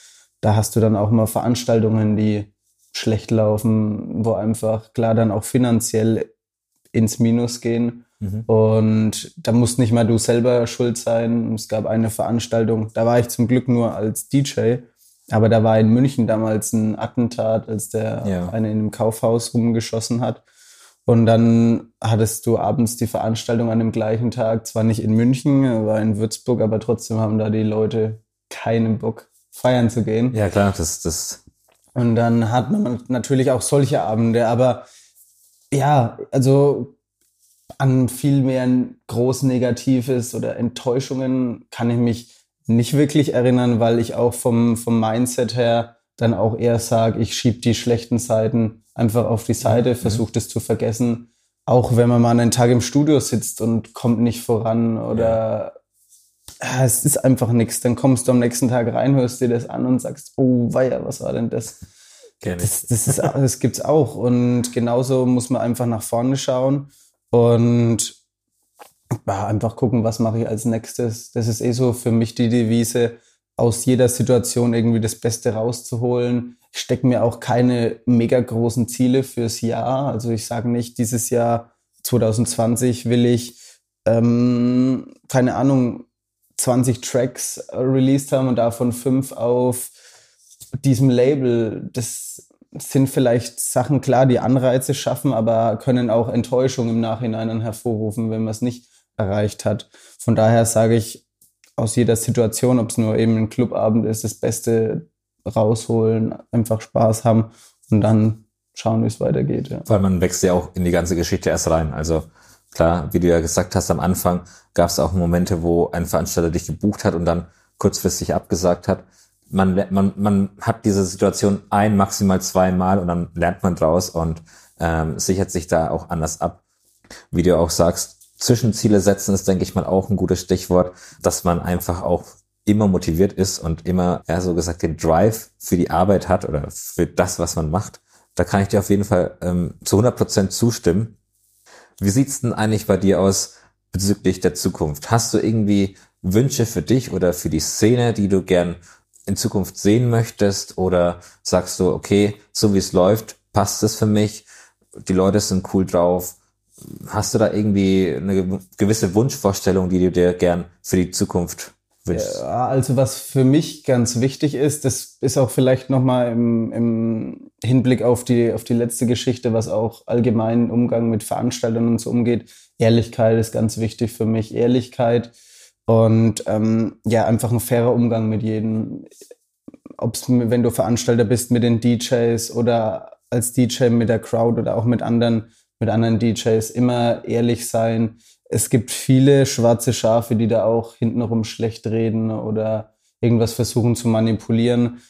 Da 0.40 0.56
hast 0.56 0.74
du 0.74 0.80
dann 0.80 0.96
auch 0.96 1.11
mal 1.11 1.26
Veranstaltungen, 1.26 2.16
die 2.16 2.52
schlecht 2.94 3.30
laufen, 3.30 4.24
wo 4.24 4.32
einfach 4.32 4.92
klar 4.92 5.14
dann 5.14 5.30
auch 5.30 5.44
finanziell 5.44 6.30
ins 6.90 7.18
Minus 7.18 7.61
gehen. 7.61 8.04
Mhm. 8.20 8.40
Und 8.46 9.35
da 9.37 9.52
musst 9.52 9.78
nicht 9.78 9.92
mal 9.92 10.06
du 10.06 10.18
selber 10.18 10.66
schuld 10.66 10.96
sein. 10.96 11.54
Es 11.54 11.68
gab 11.68 11.87
eine 11.87 12.11
Veranstaltung, 12.11 12.90
da 12.94 13.06
war 13.06 13.18
ich 13.18 13.28
zum 13.28 13.48
Glück 13.48 13.68
nur 13.68 13.94
als 13.94 14.28
DJ, 14.28 14.76
aber 15.30 15.48
da 15.48 15.62
war 15.62 15.78
in 15.78 15.88
München 15.88 16.26
damals 16.26 16.72
ein 16.72 16.98
Attentat, 16.98 17.68
als 17.68 17.90
der 17.90 18.24
Ja. 18.26 18.48
eine 18.50 18.70
in 18.70 18.78
einem 18.78 18.90
Kaufhaus 18.90 19.54
rumgeschossen 19.54 20.20
hat. 20.20 20.42
Und 21.04 21.26
dann 21.26 21.92
hattest 22.00 22.46
du 22.46 22.58
abends 22.58 22.96
die 22.96 23.08
Veranstaltung 23.08 23.70
an 23.70 23.80
dem 23.80 23.92
gleichen 23.92 24.30
Tag, 24.30 24.66
zwar 24.66 24.84
nicht 24.84 25.02
in 25.02 25.14
München, 25.14 25.86
war 25.86 26.00
in 26.00 26.16
Würzburg, 26.16 26.60
aber 26.60 26.78
trotzdem 26.78 27.18
haben 27.18 27.38
da 27.38 27.50
die 27.50 27.64
Leute 27.64 28.22
keinen 28.50 28.98
Bock, 28.98 29.28
feiern 29.50 29.90
zu 29.90 30.04
gehen. 30.04 30.34
Ja 30.34 30.48
klar, 30.48 30.72
das, 30.76 31.00
das, 31.02 31.44
Und 31.92 32.14
dann 32.14 32.50
hat 32.52 32.70
man 32.70 33.02
natürlich 33.08 33.50
auch 33.50 33.62
solche 33.62 34.02
Abende, 34.02 34.46
aber 34.46 34.86
ja, 35.72 36.18
also 36.30 36.96
an 37.78 38.08
viel 38.08 38.42
mehr 38.42 38.68
groß 39.08 39.42
Negatives 39.42 40.34
oder 40.34 40.56
Enttäuschungen 40.56 41.66
kann 41.70 41.90
ich 41.90 41.96
mich 41.96 42.36
nicht 42.66 42.96
wirklich 42.96 43.34
erinnern, 43.34 43.80
weil 43.80 43.98
ich 43.98 44.14
auch 44.14 44.34
vom, 44.34 44.76
vom 44.76 45.00
Mindset 45.00 45.56
her 45.56 45.96
dann 46.16 46.34
auch 46.34 46.56
eher 46.56 46.78
sage, 46.78 47.18
ich 47.18 47.34
schieb 47.34 47.62
die 47.62 47.74
schlechten 47.74 48.18
Seiten 48.18 48.81
einfach 48.94 49.26
auf 49.26 49.44
die 49.44 49.55
Seite, 49.55 49.94
versuche 49.94 50.33
das 50.33 50.48
zu 50.48 50.61
vergessen. 50.61 51.35
Auch 51.64 51.96
wenn 51.96 52.09
man 52.09 52.20
mal 52.20 52.31
einen 52.31 52.50
Tag 52.50 52.70
im 52.70 52.81
Studio 52.81 53.20
sitzt 53.20 53.61
und 53.61 53.94
kommt 53.94 54.20
nicht 54.20 54.42
voran 54.42 54.98
oder 54.98 55.74
ja, 56.62 56.85
es 56.85 57.05
ist 57.05 57.18
einfach 57.18 57.52
nichts. 57.52 57.81
Dann 57.81 57.96
kommst 57.96 58.26
du 58.26 58.33
am 58.33 58.38
nächsten 58.38 58.68
Tag 58.68 58.92
rein, 58.92 59.14
hörst 59.14 59.40
dir 59.40 59.48
das 59.48 59.68
an 59.68 59.87
und 59.87 60.00
sagst, 60.00 60.33
oh 60.37 60.72
weia, 60.72 61.05
was 61.05 61.20
war 61.20 61.33
denn 61.33 61.50
das? 61.50 61.81
Das, 62.40 62.87
das, 62.87 63.07
ist, 63.07 63.18
das 63.18 63.59
gibt's 63.61 63.81
auch. 63.81 64.16
Und 64.16 64.72
genauso 64.72 65.26
muss 65.26 65.50
man 65.50 65.62
einfach 65.62 65.87
nach 65.87 66.02
vorne 66.02 66.37
schauen 66.37 66.90
und 67.31 68.16
einfach 69.26 69.76
gucken, 69.76 70.05
was 70.05 70.18
mache 70.18 70.40
ich 70.40 70.48
als 70.48 70.64
nächstes. 70.64 71.33
Das 71.33 71.46
ist 71.46 71.61
eh 71.61 71.72
so 71.72 71.92
für 71.92 72.11
mich 72.11 72.35
die 72.35 72.48
Devise, 72.48 73.18
aus 73.56 73.84
jeder 73.84 74.08
Situation 74.08 74.74
irgendwie 74.74 75.00
das 75.00 75.16
Beste 75.16 75.54
rauszuholen. 75.54 76.58
Ich 76.72 76.80
stecke 76.80 77.06
mir 77.06 77.22
auch 77.22 77.40
keine 77.40 78.00
mega 78.06 78.40
großen 78.40 78.88
Ziele 78.88 79.22
fürs 79.22 79.60
Jahr. 79.60 80.10
Also 80.10 80.31
ich 80.31 80.46
sage 80.46 80.68
nicht, 80.68 80.98
dieses 80.98 81.31
Jahr 81.31 81.72
2020 82.02 83.08
will 83.08 83.27
ich, 83.27 83.60
ähm, 84.06 85.14
keine 85.29 85.54
Ahnung, 85.54 86.04
20 86.56 87.00
Tracks 87.00 87.66
released 87.72 88.33
haben 88.33 88.48
und 88.48 88.56
davon 88.56 88.92
fünf 88.92 89.33
auf 89.33 89.90
diesem 90.85 91.10
Label. 91.10 91.90
Das 91.92 92.48
sind 92.79 93.08
vielleicht 93.08 93.60
Sachen, 93.60 94.00
klar, 94.00 94.27
die 94.27 94.38
Anreize 94.38 94.94
schaffen, 94.94 95.33
aber 95.35 95.77
können 95.77 96.08
auch 96.08 96.29
Enttäuschung 96.29 96.88
im 96.88 97.00
Nachhinein 97.00 97.48
dann 97.48 97.60
hervorrufen, 97.60 98.31
wenn 98.31 98.44
man 98.44 98.50
es 98.50 98.62
nicht 98.62 98.88
erreicht 99.16 99.64
hat. 99.64 99.90
Von 100.18 100.35
daher 100.35 100.64
sage 100.64 100.94
ich, 100.94 101.27
aus 101.77 101.96
jeder 101.96 102.16
Situation, 102.16 102.79
ob 102.79 102.90
es 102.90 102.98
nur 102.98 103.16
eben 103.16 103.37
ein 103.37 103.48
Clubabend 103.48 104.06
ist, 104.06 104.25
das 104.25 104.35
Beste 104.35 105.08
rausholen, 105.44 106.35
einfach 106.52 106.81
Spaß 106.81 107.25
haben 107.25 107.50
und 107.90 108.00
dann 108.00 108.44
schauen, 108.75 109.02
wie 109.02 109.08
es 109.08 109.20
weitergeht. 109.20 109.68
Ja. 109.68 109.81
Weil 109.87 110.00
man 110.00 110.20
wächst 110.20 110.42
ja 110.42 110.52
auch 110.52 110.70
in 110.75 110.85
die 110.85 110.90
ganze 110.90 111.16
Geschichte 111.16 111.50
erst 111.50 111.70
rein. 111.70 111.92
Also 111.92 112.25
Klar, 112.73 113.12
wie 113.12 113.20
du 113.20 113.29
ja 113.29 113.40
gesagt 113.40 113.77
hast, 113.77 113.90
am 113.90 114.00
Anfang 114.00 114.42
gab 114.73 114.88
es 114.88 114.98
auch 114.98 115.12
Momente, 115.12 115.62
wo 115.62 115.90
ein 115.90 116.06
Veranstalter 116.06 116.50
dich 116.50 116.66
gebucht 116.66 117.04
hat 117.04 117.14
und 117.14 117.27
dann 117.27 117.46
kurzfristig 117.77 118.35
abgesagt 118.35 118.88
hat. 118.88 119.04
Man, 119.50 119.85
man, 119.90 120.12
man 120.16 120.50
hat 120.60 120.87
diese 120.87 121.04
Situation 121.04 121.62
ein, 121.68 121.96
maximal 121.96 122.40
zweimal 122.40 122.98
und 122.98 123.08
dann 123.08 123.29
lernt 123.35 123.62
man 123.62 123.75
draus 123.75 124.08
und 124.08 124.42
ähm, 124.81 125.18
sichert 125.18 125.50
sich 125.50 125.66
da 125.66 125.90
auch 125.90 126.08
anders 126.08 126.40
ab. 126.40 126.64
Wie 127.31 127.42
du 127.42 127.58
auch 127.58 127.68
sagst, 127.68 128.21
Zwischenziele 128.42 129.00
setzen 129.00 129.34
ist, 129.34 129.46
denke 129.46 129.62
ich 129.62 129.74
mal, 129.74 129.86
auch 129.86 130.10
ein 130.10 130.16
gutes 130.16 130.40
Stichwort, 130.40 130.96
dass 131.22 131.44
man 131.44 131.60
einfach 131.60 132.02
auch 132.02 132.24
immer 132.64 132.88
motiviert 132.88 133.32
ist 133.32 133.60
und 133.60 133.86
immer, 133.86 134.22
ja, 134.28 134.40
so 134.40 134.54
gesagt, 134.54 134.82
den 134.82 134.96
Drive 134.96 135.50
für 135.58 135.76
die 135.76 135.90
Arbeit 135.90 136.28
hat 136.28 136.48
oder 136.48 136.68
für 136.70 137.06
das, 137.06 137.38
was 137.38 137.56
man 137.56 137.70
macht. 137.70 138.00
Da 138.34 138.44
kann 138.44 138.62
ich 138.62 138.68
dir 138.68 138.80
auf 138.80 138.90
jeden 138.90 139.04
Fall 139.04 139.36
ähm, 139.42 139.74
zu 139.84 139.96
100 139.96 140.16
Prozent 140.16 140.52
zustimmen. 140.52 141.18
Wie 142.00 142.10
sieht's 142.10 142.40
denn 142.40 142.52
eigentlich 142.52 142.86
bei 142.86 142.96
dir 142.96 143.20
aus 143.20 143.54
bezüglich 143.92 144.40
der 144.40 144.54
Zukunft? 144.54 145.10
Hast 145.10 145.32
du 145.34 145.38
irgendwie 145.38 145.96
Wünsche 146.22 146.66
für 146.66 146.82
dich 146.82 147.12
oder 147.12 147.32
für 147.32 147.50
die 147.50 147.60
Szene, 147.60 148.12
die 148.12 148.28
du 148.28 148.42
gern 148.42 148.76
in 149.26 149.36
Zukunft 149.36 149.76
sehen 149.76 150.10
möchtest? 150.10 150.78
Oder 150.78 151.20
sagst 151.42 151.78
du, 151.78 151.92
okay, 151.92 152.40
so 152.52 152.74
wie 152.74 152.78
es 152.78 152.92
läuft, 152.92 153.36
passt 153.52 153.82
es 153.84 153.96
für 153.96 154.06
mich? 154.06 154.46
Die 155.08 155.12
Leute 155.12 155.38
sind 155.38 155.72
cool 155.74 155.86
drauf. 155.86 156.36
Hast 157.06 157.35
du 157.35 157.38
da 157.38 157.52
irgendwie 157.52 158.14
eine 158.14 158.60
gewisse 158.76 159.14
Wunschvorstellung, 159.14 159.88
die 159.88 159.98
du 159.98 160.10
dir 160.10 160.35
gern 160.35 160.64
für 160.83 160.96
die 160.96 161.10
Zukunft 161.10 161.74
ja, 162.06 162.66
also 162.66 162.96
was 162.96 163.20
für 163.20 163.44
mich 163.44 163.85
ganz 163.85 164.20
wichtig 164.20 164.56
ist, 164.56 164.85
das 164.85 165.18
ist 165.20 165.38
auch 165.38 165.50
vielleicht 165.50 165.88
nochmal 165.88 166.33
im, 166.33 166.72
im 166.72 167.50
Hinblick 167.62 168.02
auf 168.02 168.24
die, 168.24 168.52
auf 168.52 168.64
die 168.64 168.74
letzte 168.74 169.06
Geschichte, 169.06 169.52
was 169.52 169.68
auch 169.68 170.02
allgemein 170.06 170.70
Umgang 170.70 171.10
mit 171.10 171.22
Veranstaltern 171.22 171.87
und 171.87 172.00
so 172.00 172.10
umgeht. 172.10 172.50
Ehrlichkeit 172.78 173.38
ist 173.38 173.52
ganz 173.52 173.78
wichtig 173.78 174.12
für 174.12 174.26
mich. 174.26 174.52
Ehrlichkeit 174.52 175.30
und 175.87 176.42
ähm, 176.46 176.96
ja, 177.06 177.26
einfach 177.26 177.52
ein 177.52 177.60
fairer 177.60 177.94
Umgang 177.94 178.28
mit 178.28 178.42
jedem. 178.42 179.06
Ob's, 179.96 180.24
wenn 180.28 180.64
du 180.64 180.70
Veranstalter 180.70 181.24
bist 181.24 181.52
mit 181.52 181.62
den 181.62 181.80
DJs 181.80 182.50
oder 182.56 183.12
als 183.30 183.52
DJ 183.52 183.90
mit 183.90 184.08
der 184.08 184.18
Crowd 184.18 184.60
oder 184.60 184.76
auch 184.76 184.85
mit 184.85 185.02
anderen, 185.02 185.52
mit 185.83 185.90
anderen 185.90 186.20
DJs, 186.20 186.70
immer 186.70 187.24
ehrlich 187.24 187.68
sein, 187.68 188.18
es 188.44 188.70
gibt 188.70 188.92
viele 188.92 189.46
schwarze 189.46 189.92
Schafe, 189.92 190.37
die 190.37 190.46
da 190.46 190.64
auch 190.64 190.94
hintenrum 190.94 191.42
schlecht 191.42 191.88
reden 191.88 192.30
oder 192.30 192.94
irgendwas 193.20 193.52
versuchen 193.52 193.96
zu 193.96 194.06
manipulieren. 194.06 195.02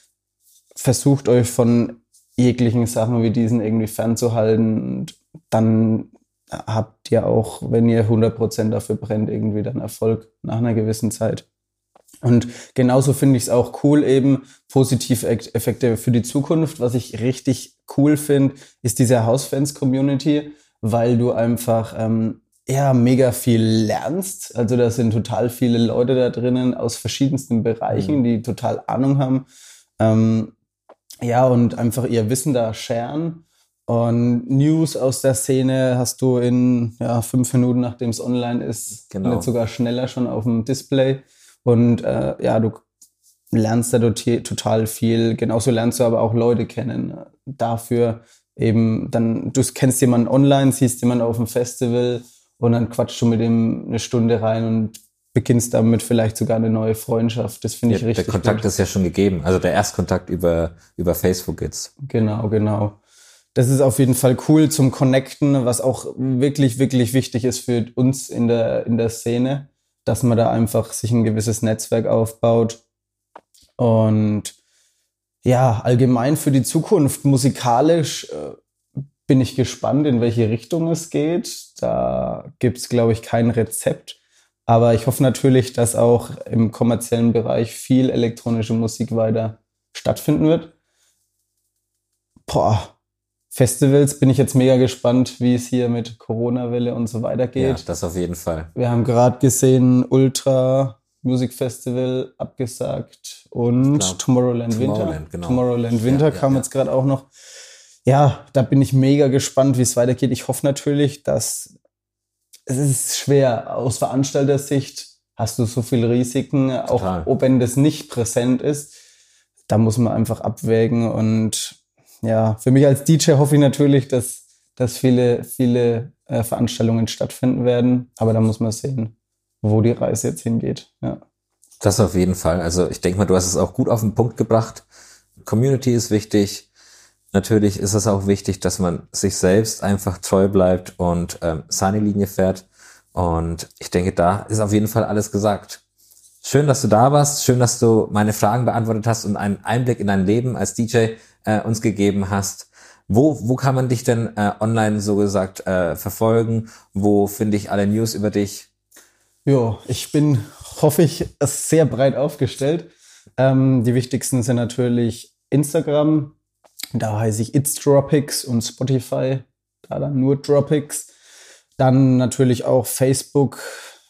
Versucht 0.75 1.29
euch 1.29 1.47
von 1.47 2.01
jeglichen 2.37 2.87
Sachen 2.87 3.23
wie 3.23 3.31
diesen 3.31 3.61
irgendwie 3.61 3.87
fernzuhalten 3.87 5.01
und 5.01 5.15
dann 5.51 6.11
habt 6.51 7.11
ihr 7.11 7.27
auch, 7.27 7.71
wenn 7.71 7.87
ihr 7.91 8.09
100% 8.09 8.71
dafür 8.71 8.97
brennt, 8.97 9.29
irgendwie 9.29 9.63
dann 9.63 9.79
Erfolg 9.79 10.33
nach 10.41 10.57
einer 10.57 10.73
gewissen 10.73 11.11
Zeit. 11.11 11.47
Und 12.23 12.49
genauso 12.73 13.13
finde 13.13 13.37
ich 13.37 13.43
es 13.43 13.49
auch 13.51 13.85
cool, 13.85 14.05
eben 14.05 14.45
positive 14.71 15.29
Effekte 15.29 15.99
für 15.99 16.13
die 16.13 16.23
Zukunft. 16.23 16.81
Was 16.81 16.95
ich 16.95 17.21
richtig 17.21 17.77
cool 17.99 18.17
finde, 18.17 18.55
ist 18.81 18.99
diese 19.01 19.27
House-Fans-Community, 19.27 20.53
weil 20.83 21.17
du 21.17 21.33
einfach 21.33 21.95
ähm, 21.97 22.43
ja 22.69 22.93
mega 22.93 23.33
viel 23.33 23.63
lernst. 23.63 24.55
Also 24.57 24.77
da 24.77 24.91
sind 24.91 25.13
total 25.13 25.49
viele 25.49 25.79
Leute 25.79 26.15
da 26.15 26.29
drinnen 26.29 26.75
aus 26.75 26.97
verschiedensten 26.97 27.63
Bereichen, 27.63 28.19
mhm. 28.19 28.25
die 28.25 28.43
total 28.43 28.83
Ahnung 28.87 29.19
haben. 29.19 29.47
Ähm, 29.99 30.53
ja, 31.23 31.47
und 31.47 31.79
einfach 31.79 32.05
ihr 32.05 32.29
Wissen 32.29 32.53
da 32.53 32.75
scheren. 32.75 33.45
Und 33.85 34.49
News 34.49 34.97
aus 34.97 35.23
der 35.23 35.35
Szene 35.35 35.97
hast 35.97 36.21
du 36.23 36.39
in 36.39 36.97
ja, 37.01 37.23
fünf 37.23 37.53
Minuten, 37.53 37.81
nachdem 37.81 38.11
es 38.11 38.21
online 38.21 38.65
ist, 38.65 39.11
genau. 39.11 39.31
nicht 39.31 39.43
sogar 39.43 39.67
schneller 39.67 40.09
schon 40.09 40.27
auf 40.27 40.45
dem 40.45 40.65
Display. 40.65 41.23
Und 41.63 42.03
äh, 42.03 42.35
ja, 42.43 42.59
du 42.61 42.73
lernst 43.51 43.93
da 43.93 43.99
total 43.99 44.87
viel. 44.87 45.37
Genauso 45.37 45.71
lernst 45.71 46.01
du 46.01 46.05
aber 46.05 46.21
auch 46.21 46.35
Leute 46.35 46.67
kennen. 46.67 47.15
Dafür 47.45 48.23
eben 48.57 49.11
dann, 49.11 49.53
du 49.53 49.63
kennst 49.75 50.01
jemanden 50.01 50.29
online, 50.29 50.73
siehst 50.73 51.01
jemanden 51.01 51.25
auf 51.25 51.37
dem 51.37 51.47
Festival 51.47 52.23
und 52.59 52.73
dann 52.73 52.91
quatschst 52.91 53.21
du 53.21 53.27
mit 53.27 53.41
ihm 53.41 53.87
eine 53.89 53.99
Stunde 53.99 54.41
rein 54.41 54.65
und 54.67 55.01
beginnst 55.35 55.73
damit 55.73 56.03
vielleicht 56.03 56.37
sogar 56.37 56.57
eine 56.57 56.71
neue 56.71 56.95
Freundschaft. 56.95 57.65
Das 57.65 57.75
finde 57.75 57.97
ich 57.97 58.05
richtig. 58.05 58.27
Der 58.27 58.33
Kontakt 58.33 58.59
gut. 58.59 58.67
ist 58.67 58.79
ja 58.79 58.87
schon 58.87 59.03
gegeben. 59.03 59.41
Also 59.45 59.59
der 59.59 59.73
Erstkontakt 59.73 60.29
über, 60.29 60.77
über 60.97 61.15
Facebook 61.15 61.63
jetzt. 61.63 61.95
Genau, 62.07 62.49
genau. 62.49 63.01
Das 63.55 63.69
ist 63.69 63.81
auf 63.81 63.99
jeden 63.99 64.15
Fall 64.15 64.37
cool 64.49 64.71
zum 64.71 64.91
Connecten, 64.91 65.65
was 65.65 65.81
auch 65.81 66.07
wirklich, 66.17 66.79
wirklich 66.79 67.13
wichtig 67.13 67.45
ist 67.45 67.61
für 67.61 67.87
uns 67.95 68.29
in 68.29 68.49
der, 68.49 68.87
in 68.87 68.97
der 68.97 69.11
Szene, 69.11 69.69
dass 70.05 70.23
man 70.23 70.39
da 70.39 70.51
einfach 70.51 70.93
sich 70.93 71.11
ein 71.11 71.25
gewisses 71.25 71.63
Netzwerk 71.63 72.07
aufbaut. 72.07 72.85
Und 73.77 74.55
ja, 75.45 75.81
allgemein 75.83 76.37
für 76.37 76.51
die 76.51 76.63
Zukunft 76.63 77.25
musikalisch 77.25 78.29
äh, 78.31 79.01
bin 79.27 79.41
ich 79.41 79.57
gespannt, 79.57 80.07
in 80.07 80.21
welche 80.21 80.49
Richtung 80.51 80.89
es 80.89 81.11
geht. 81.11 81.81
Da 81.81 82.53
gibt 82.59 82.79
es, 82.79 82.89
glaube 82.89 83.13
ich, 83.13 83.23
kein 83.23 83.51
Rezept. 83.51 84.21
Aber 84.67 84.95
ich 84.95 85.07
hoffe 85.07 85.23
natürlich, 85.23 85.73
dass 85.73 85.97
auch 85.97 86.31
im 86.47 86.71
kommerziellen 86.71 87.33
Bereich 87.33 87.73
viel 87.73 88.11
elektronische 88.11 88.75
Musik 88.75 89.15
weiter 89.15 89.59
stattfinden 89.93 90.47
wird. 90.47 90.73
Boah, 92.47 92.97
Festivals 93.49 94.19
bin 94.19 94.31
ich 94.31 94.39
jetzt 94.39 94.55
mega 94.55 94.77
gespannt, 94.77 95.41
wie 95.41 95.55
es 95.55 95.67
hier 95.67 95.89
mit 95.89 96.19
Corona-Welle 96.19 96.95
und 96.95 97.07
so 97.07 97.23
weiter 97.23 97.49
geht. 97.49 97.79
Ja, 97.79 97.85
das 97.85 98.05
auf 98.05 98.17
jeden 98.17 98.35
Fall. 98.35 98.71
Wir 98.75 98.91
haben 98.91 99.05
gerade 99.05 99.39
gesehen, 99.39 100.05
Ultra 100.05 101.02
Music 101.23 101.53
Festival 101.53 102.35
abgesagt 102.39 103.47
und 103.51 103.99
glaub, 103.99 104.19
Tomorrowland, 104.19 104.75
Tomorrowland 104.75 105.09
Winter. 105.09 105.27
Genau. 105.31 105.47
Tomorrowland 105.47 106.05
Winter 106.05 106.25
ja, 106.27 106.31
kam 106.31 106.53
ja, 106.53 106.59
jetzt 106.59 106.71
gerade 106.71 106.93
auch 106.93 107.05
noch 107.05 107.27
ja, 108.05 108.47
da 108.53 108.63
bin 108.63 108.83
ich 108.83 108.93
mega 108.93 109.29
gespannt, 109.29 109.79
wie 109.79 109.83
es 109.83 109.97
weitergeht. 109.97 110.33
Ich 110.33 110.49
hoffe 110.49 110.67
natürlich, 110.67 111.23
dass 111.23 111.79
es 112.65 112.79
ist 112.79 113.19
schwer 113.19 113.77
aus 113.77 113.99
Veranstaltersicht 113.99 115.09
hast 115.37 115.59
du 115.59 115.65
so 115.65 115.83
viele 115.83 116.11
Risiken, 116.11 116.69
Total. 116.87 117.25
auch 117.25 117.41
wenn 117.41 117.59
das 117.59 117.77
nicht 117.77 118.11
präsent 118.11 118.63
ist. 118.63 118.95
Da 119.67 119.79
muss 119.79 119.99
man 119.99 120.13
einfach 120.13 120.41
abwägen 120.41 121.11
und 121.11 121.77
ja, 122.21 122.55
für 122.57 122.71
mich 122.71 122.87
als 122.87 123.05
DJ 123.05 123.33
hoffe 123.33 123.57
ich 123.57 123.61
natürlich, 123.61 124.09
dass, 124.09 124.45
dass 124.77 124.99
viele, 124.99 125.43
viele 125.43 126.13
äh, 126.27 126.45
Veranstaltungen 126.45 127.09
stattfinden 127.09 127.65
werden. 127.65 128.13
Aber 128.17 128.33
da 128.33 128.41
muss 128.41 128.61
man 128.61 128.71
sehen, 128.71 129.17
wo 129.63 129.81
die 129.81 129.93
Reise 129.93 130.29
jetzt 130.29 130.43
hingeht. 130.43 130.93
Ja. 131.01 131.23
Das 131.81 131.99
auf 131.99 132.15
jeden 132.15 132.35
Fall. 132.35 132.61
Also 132.61 132.89
ich 132.91 133.01
denke 133.01 133.19
mal, 133.19 133.25
du 133.25 133.35
hast 133.35 133.47
es 133.47 133.57
auch 133.57 133.75
gut 133.75 133.89
auf 133.89 134.01
den 134.01 134.15
Punkt 134.15 134.37
gebracht. 134.37 134.85
Community 135.45 135.95
ist 135.95 136.11
wichtig 136.11 136.73
natürlich 137.33 137.81
ist 137.81 137.95
es 137.95 138.07
auch 138.07 138.27
wichtig, 138.27 138.61
dass 138.61 138.79
man 138.79 139.09
sich 139.13 139.37
selbst 139.37 139.83
einfach 139.83 140.19
treu 140.19 140.49
bleibt 140.49 140.95
und 140.99 141.39
ähm, 141.43 141.65
seine 141.69 141.99
Linie 141.99 142.27
fährt. 142.27 142.67
Und 143.13 143.69
ich 143.79 143.91
denke, 143.91 144.13
da 144.13 144.41
ist 144.49 144.61
auf 144.61 144.73
jeden 144.73 144.89
Fall 144.89 145.05
alles 145.05 145.33
gesagt. 145.33 145.83
Schön, 146.45 146.67
dass 146.67 146.83
du 146.83 146.89
da 146.89 147.13
warst. 147.13 147.45
Schön, 147.45 147.59
dass 147.59 147.79
du 147.79 148.09
meine 148.11 148.33
Fragen 148.33 148.65
beantwortet 148.65 149.07
hast 149.07 149.25
und 149.25 149.37
einen 149.37 149.65
Einblick 149.65 150.01
in 150.01 150.07
dein 150.07 150.27
Leben 150.27 150.57
als 150.57 150.75
DJ 150.75 151.15
äh, 151.45 151.61
uns 151.61 151.81
gegeben 151.83 152.31
hast. 152.31 152.71
Wo, 153.09 153.49
wo 153.49 153.57
kann 153.57 153.75
man 153.75 153.89
dich 153.89 154.05
denn 154.05 154.37
äh, 154.37 154.53
online 154.61 155.01
so 155.01 155.17
gesagt 155.17 155.67
äh, 155.67 155.97
verfolgen? 155.97 156.71
Wo 156.95 157.27
finde 157.27 157.57
ich 157.57 157.71
alle 157.71 157.87
News 157.87 158.15
über 158.15 158.31
dich? 158.31 158.72
Ja, 159.45 159.79
ich 159.89 160.13
bin, 160.13 160.45
hoffe 160.81 161.03
ich, 161.03 161.25
sehr 161.43 161.85
breit 161.85 162.15
aufgestellt. 162.15 162.91
Ähm, 163.37 163.83
die 163.85 163.95
wichtigsten 163.95 164.43
sind 164.43 164.57
natürlich 164.57 165.35
Instagram, 165.51 166.37
da 166.93 167.19
heiße 167.19 167.43
ich 167.43 167.55
It's 167.55 167.75
Dropics 167.75 168.45
und 168.45 168.63
Spotify, 168.63 169.41
da 169.89 169.99
dann 169.99 170.21
nur 170.21 170.41
Dropics. 170.41 171.09
Dann 171.77 172.19
natürlich 172.19 172.65
auch 172.65 172.87
Facebook, 172.87 173.61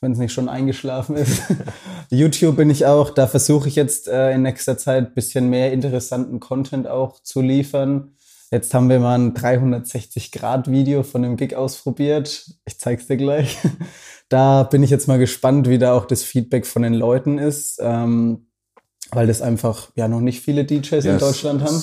wenn 0.01 0.13
es 0.13 0.19
nicht 0.19 0.33
schon 0.33 0.49
eingeschlafen 0.49 1.17
ist. 1.17 1.43
YouTube 2.11 2.57
bin 2.57 2.69
ich 2.69 2.85
auch. 2.85 3.11
Da 3.11 3.27
versuche 3.27 3.69
ich 3.69 3.77
jetzt 3.77 4.09
äh, 4.09 4.33
in 4.33 4.43
nächster 4.43 4.77
Zeit 4.77 5.07
ein 5.07 5.15
bisschen 5.15 5.49
mehr 5.49 5.73
interessanten 5.73 6.41
Content 6.41 6.89
auch 6.89 7.23
zu 7.23 7.41
liefern. 7.41 8.17
Jetzt 8.53 8.75
haben 8.75 8.91
wir 8.91 9.01
mal 9.01 9.19
ein 9.19 9.33
360-Grad-Video 9.33 11.05
von 11.05 11.23
dem 11.23 11.39
Gig 11.39 11.57
ausprobiert. 11.57 12.51
Ich 12.67 12.79
zeig's 12.79 13.09
dir 13.09 13.17
gleich. 13.17 13.59
Da 14.29 14.63
bin 14.63 14.83
ich 14.83 14.89
jetzt 14.89 15.09
mal 15.09 15.19
gespannt, 15.19 15.69
wie 15.69 15.77
da 15.77 15.93
auch 15.93 16.07
das 16.07 16.23
Feedback 16.23 16.65
von 16.65 16.81
den 16.81 16.95
Leuten 16.95 17.37
ist, 17.37 17.79
ähm, 17.83 18.47
weil 19.11 19.27
das 19.27 19.43
einfach 19.43 19.91
ja 19.95 20.09
noch 20.09 20.23
nicht 20.23 20.41
viele 20.41 20.65
DJs 20.65 21.05
ja, 21.05 21.13
in 21.13 21.19
Deutschland 21.19 21.63
haben. 21.63 21.83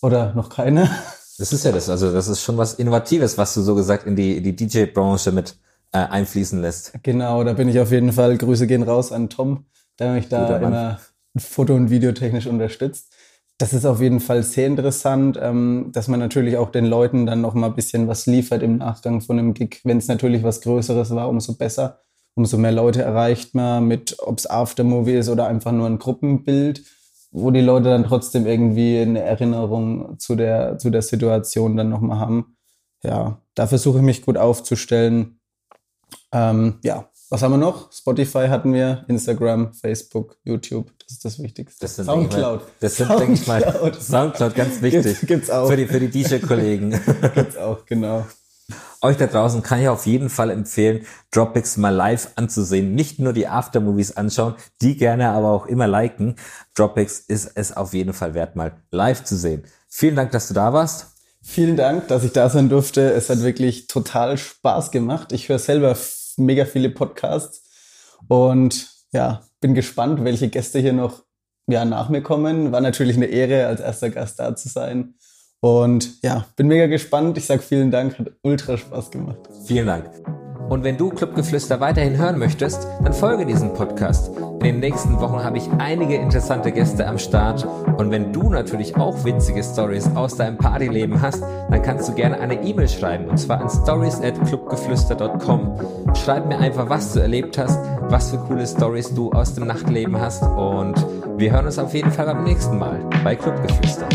Oder 0.00 0.32
noch 0.34 0.48
keine? 0.48 0.90
Das 1.38 1.52
ist 1.52 1.64
ja 1.64 1.72
das, 1.72 1.90
also 1.90 2.12
das 2.12 2.28
ist 2.28 2.40
schon 2.40 2.56
was 2.56 2.74
Innovatives, 2.74 3.36
was 3.36 3.52
du 3.52 3.62
so 3.62 3.74
gesagt 3.74 4.06
in 4.06 4.16
die, 4.16 4.40
die 4.40 4.54
DJ-Branche 4.54 5.32
mit 5.32 5.56
äh, 5.92 5.98
einfließen 5.98 6.60
lässt. 6.62 6.92
Genau, 7.02 7.42
da 7.44 7.52
bin 7.52 7.68
ich 7.68 7.80
auf 7.80 7.90
jeden 7.90 8.12
Fall, 8.12 8.38
Grüße 8.38 8.66
gehen 8.66 8.84
raus 8.84 9.12
an 9.12 9.28
Tom, 9.28 9.66
der 9.98 10.12
mich 10.12 10.28
da 10.28 10.58
immer 10.58 11.00
Foto- 11.36 11.74
und 11.74 11.90
videotechnisch 11.90 12.46
unterstützt. 12.46 13.12
Das 13.62 13.72
ist 13.72 13.86
auf 13.86 14.00
jeden 14.00 14.18
Fall 14.18 14.42
sehr 14.42 14.66
interessant, 14.66 15.38
ähm, 15.40 15.90
dass 15.92 16.08
man 16.08 16.18
natürlich 16.18 16.56
auch 16.56 16.72
den 16.72 16.84
Leuten 16.84 17.26
dann 17.26 17.40
noch 17.40 17.54
mal 17.54 17.68
ein 17.68 17.76
bisschen 17.76 18.08
was 18.08 18.26
liefert 18.26 18.60
im 18.60 18.78
Nachgang 18.78 19.20
von 19.20 19.38
einem 19.38 19.54
Gig. 19.54 19.82
Wenn 19.84 19.98
es 19.98 20.08
natürlich 20.08 20.42
was 20.42 20.62
Größeres 20.62 21.14
war, 21.14 21.28
umso 21.28 21.54
besser. 21.54 22.00
Umso 22.34 22.58
mehr 22.58 22.72
Leute 22.72 23.02
erreicht 23.02 23.54
man 23.54 23.86
mit, 23.86 24.16
ob 24.18 24.38
es 24.38 24.50
Aftermovie 24.50 25.12
ist 25.12 25.28
oder 25.28 25.46
einfach 25.46 25.70
nur 25.70 25.86
ein 25.86 26.00
Gruppenbild, 26.00 26.82
wo 27.30 27.52
die 27.52 27.60
Leute 27.60 27.90
dann 27.90 28.02
trotzdem 28.02 28.46
irgendwie 28.46 28.98
eine 28.98 29.20
Erinnerung 29.20 30.18
zu 30.18 30.34
der, 30.34 30.78
zu 30.78 30.90
der 30.90 31.02
Situation 31.02 31.76
dann 31.76 31.88
nochmal 31.88 32.18
haben. 32.18 32.56
Ja, 33.04 33.38
da 33.54 33.68
versuche 33.68 33.98
ich 33.98 34.04
mich 34.04 34.22
gut 34.22 34.38
aufzustellen. 34.38 35.38
Ähm, 36.32 36.80
ja, 36.82 37.11
was 37.32 37.40
haben 37.40 37.52
wir 37.52 37.58
noch? 37.58 37.90
Spotify 37.90 38.48
hatten 38.48 38.74
wir, 38.74 39.06
Instagram, 39.08 39.72
Facebook, 39.72 40.36
YouTube. 40.44 40.92
Das 40.98 41.12
ist 41.12 41.24
das 41.24 41.42
Wichtigste. 41.42 41.80
Das 41.80 41.96
Soundcloud. 41.96 42.60
Mal, 42.60 42.66
das 42.80 42.96
sind, 42.96 43.08
denke 43.08 43.32
ich 43.32 43.46
mal, 43.46 43.94
Soundcloud, 43.98 44.54
ganz 44.54 44.82
wichtig. 44.82 45.20
Gibt's, 45.20 45.26
gibt's 45.26 45.50
auch. 45.50 45.66
Für 45.66 45.78
die, 45.78 45.86
für 45.86 45.98
die 45.98 46.10
DJ-Kollegen. 46.10 46.90
gibt's 47.34 47.56
auch, 47.56 47.86
genau. 47.86 48.26
Euch 49.00 49.16
da 49.16 49.28
draußen 49.28 49.62
kann 49.62 49.80
ich 49.80 49.88
auf 49.88 50.04
jeden 50.04 50.28
Fall 50.28 50.50
empfehlen, 50.50 51.06
Dropbox 51.30 51.78
mal 51.78 51.88
live 51.88 52.28
anzusehen. 52.36 52.94
Nicht 52.94 53.18
nur 53.18 53.32
die 53.32 53.48
Aftermovies 53.48 54.14
anschauen, 54.14 54.54
die 54.82 54.98
gerne 54.98 55.30
aber 55.30 55.52
auch 55.52 55.64
immer 55.64 55.88
liken. 55.88 56.36
Dropbox 56.74 57.18
ist 57.18 57.52
es 57.54 57.74
auf 57.74 57.94
jeden 57.94 58.12
Fall 58.12 58.34
wert, 58.34 58.56
mal 58.56 58.72
live 58.90 59.24
zu 59.24 59.36
sehen. 59.38 59.64
Vielen 59.88 60.16
Dank, 60.16 60.32
dass 60.32 60.48
du 60.48 60.54
da 60.54 60.74
warst. 60.74 61.06
Vielen 61.40 61.78
Dank, 61.78 62.08
dass 62.08 62.24
ich 62.24 62.32
da 62.32 62.50
sein 62.50 62.68
durfte. 62.68 63.10
Es 63.10 63.30
hat 63.30 63.40
wirklich 63.40 63.86
total 63.86 64.36
Spaß 64.36 64.90
gemacht. 64.90 65.32
Ich 65.32 65.48
höre 65.48 65.58
selber 65.58 65.94
mega 66.38 66.64
viele 66.64 66.90
Podcasts 66.90 67.62
und 68.28 68.88
ja, 69.12 69.42
bin 69.60 69.74
gespannt, 69.74 70.24
welche 70.24 70.48
Gäste 70.48 70.78
hier 70.78 70.92
noch 70.92 71.22
ja, 71.68 71.84
nach 71.84 72.08
mir 72.08 72.22
kommen. 72.22 72.72
War 72.72 72.80
natürlich 72.80 73.16
eine 73.16 73.26
Ehre, 73.26 73.66
als 73.66 73.80
erster 73.80 74.10
Gast 74.10 74.38
da 74.38 74.54
zu 74.56 74.68
sein. 74.68 75.14
Und 75.60 76.22
ja, 76.22 76.46
bin 76.56 76.66
mega 76.66 76.86
gespannt. 76.86 77.38
Ich 77.38 77.46
sag 77.46 77.62
vielen 77.62 77.90
Dank, 77.90 78.18
hat 78.18 78.32
ultra 78.42 78.76
Spaß 78.76 79.10
gemacht. 79.10 79.38
Vielen 79.66 79.86
Dank. 79.86 80.41
Und 80.68 80.84
wenn 80.84 80.96
du 80.96 81.10
Clubgeflüster 81.10 81.80
weiterhin 81.80 82.16
hören 82.16 82.38
möchtest, 82.38 82.86
dann 83.02 83.12
folge 83.12 83.46
diesem 83.46 83.74
Podcast. 83.74 84.30
In 84.62 84.76
den 84.76 84.80
nächsten 84.80 85.20
Wochen 85.20 85.42
habe 85.42 85.58
ich 85.58 85.68
einige 85.78 86.14
interessante 86.14 86.70
Gäste 86.70 87.06
am 87.06 87.18
Start. 87.18 87.66
Und 87.98 88.10
wenn 88.12 88.32
du 88.32 88.48
natürlich 88.48 88.96
auch 88.96 89.24
witzige 89.24 89.62
Stories 89.62 90.08
aus 90.14 90.36
deinem 90.36 90.56
Partyleben 90.56 91.20
hast, 91.20 91.42
dann 91.42 91.82
kannst 91.82 92.08
du 92.08 92.14
gerne 92.14 92.38
eine 92.38 92.62
E-Mail 92.62 92.88
schreiben. 92.88 93.28
Und 93.28 93.38
zwar 93.38 93.60
an 93.60 93.68
stories 93.68 94.20
at 94.20 94.34
clubgeflüster.com. 94.46 96.14
Schreib 96.14 96.46
mir 96.46 96.58
einfach, 96.58 96.88
was 96.88 97.12
du 97.12 97.18
erlebt 97.18 97.58
hast, 97.58 97.78
was 98.02 98.30
für 98.30 98.38
coole 98.38 98.66
Stories 98.66 99.12
du 99.12 99.32
aus 99.32 99.54
dem 99.54 99.66
Nachtleben 99.66 100.20
hast. 100.20 100.42
Und 100.44 100.94
wir 101.36 101.50
hören 101.50 101.66
uns 101.66 101.78
auf 101.80 101.92
jeden 101.92 102.12
Fall 102.12 102.26
beim 102.26 102.44
nächsten 102.44 102.78
Mal 102.78 103.00
bei 103.24 103.34
Clubgeflüster. 103.34 104.06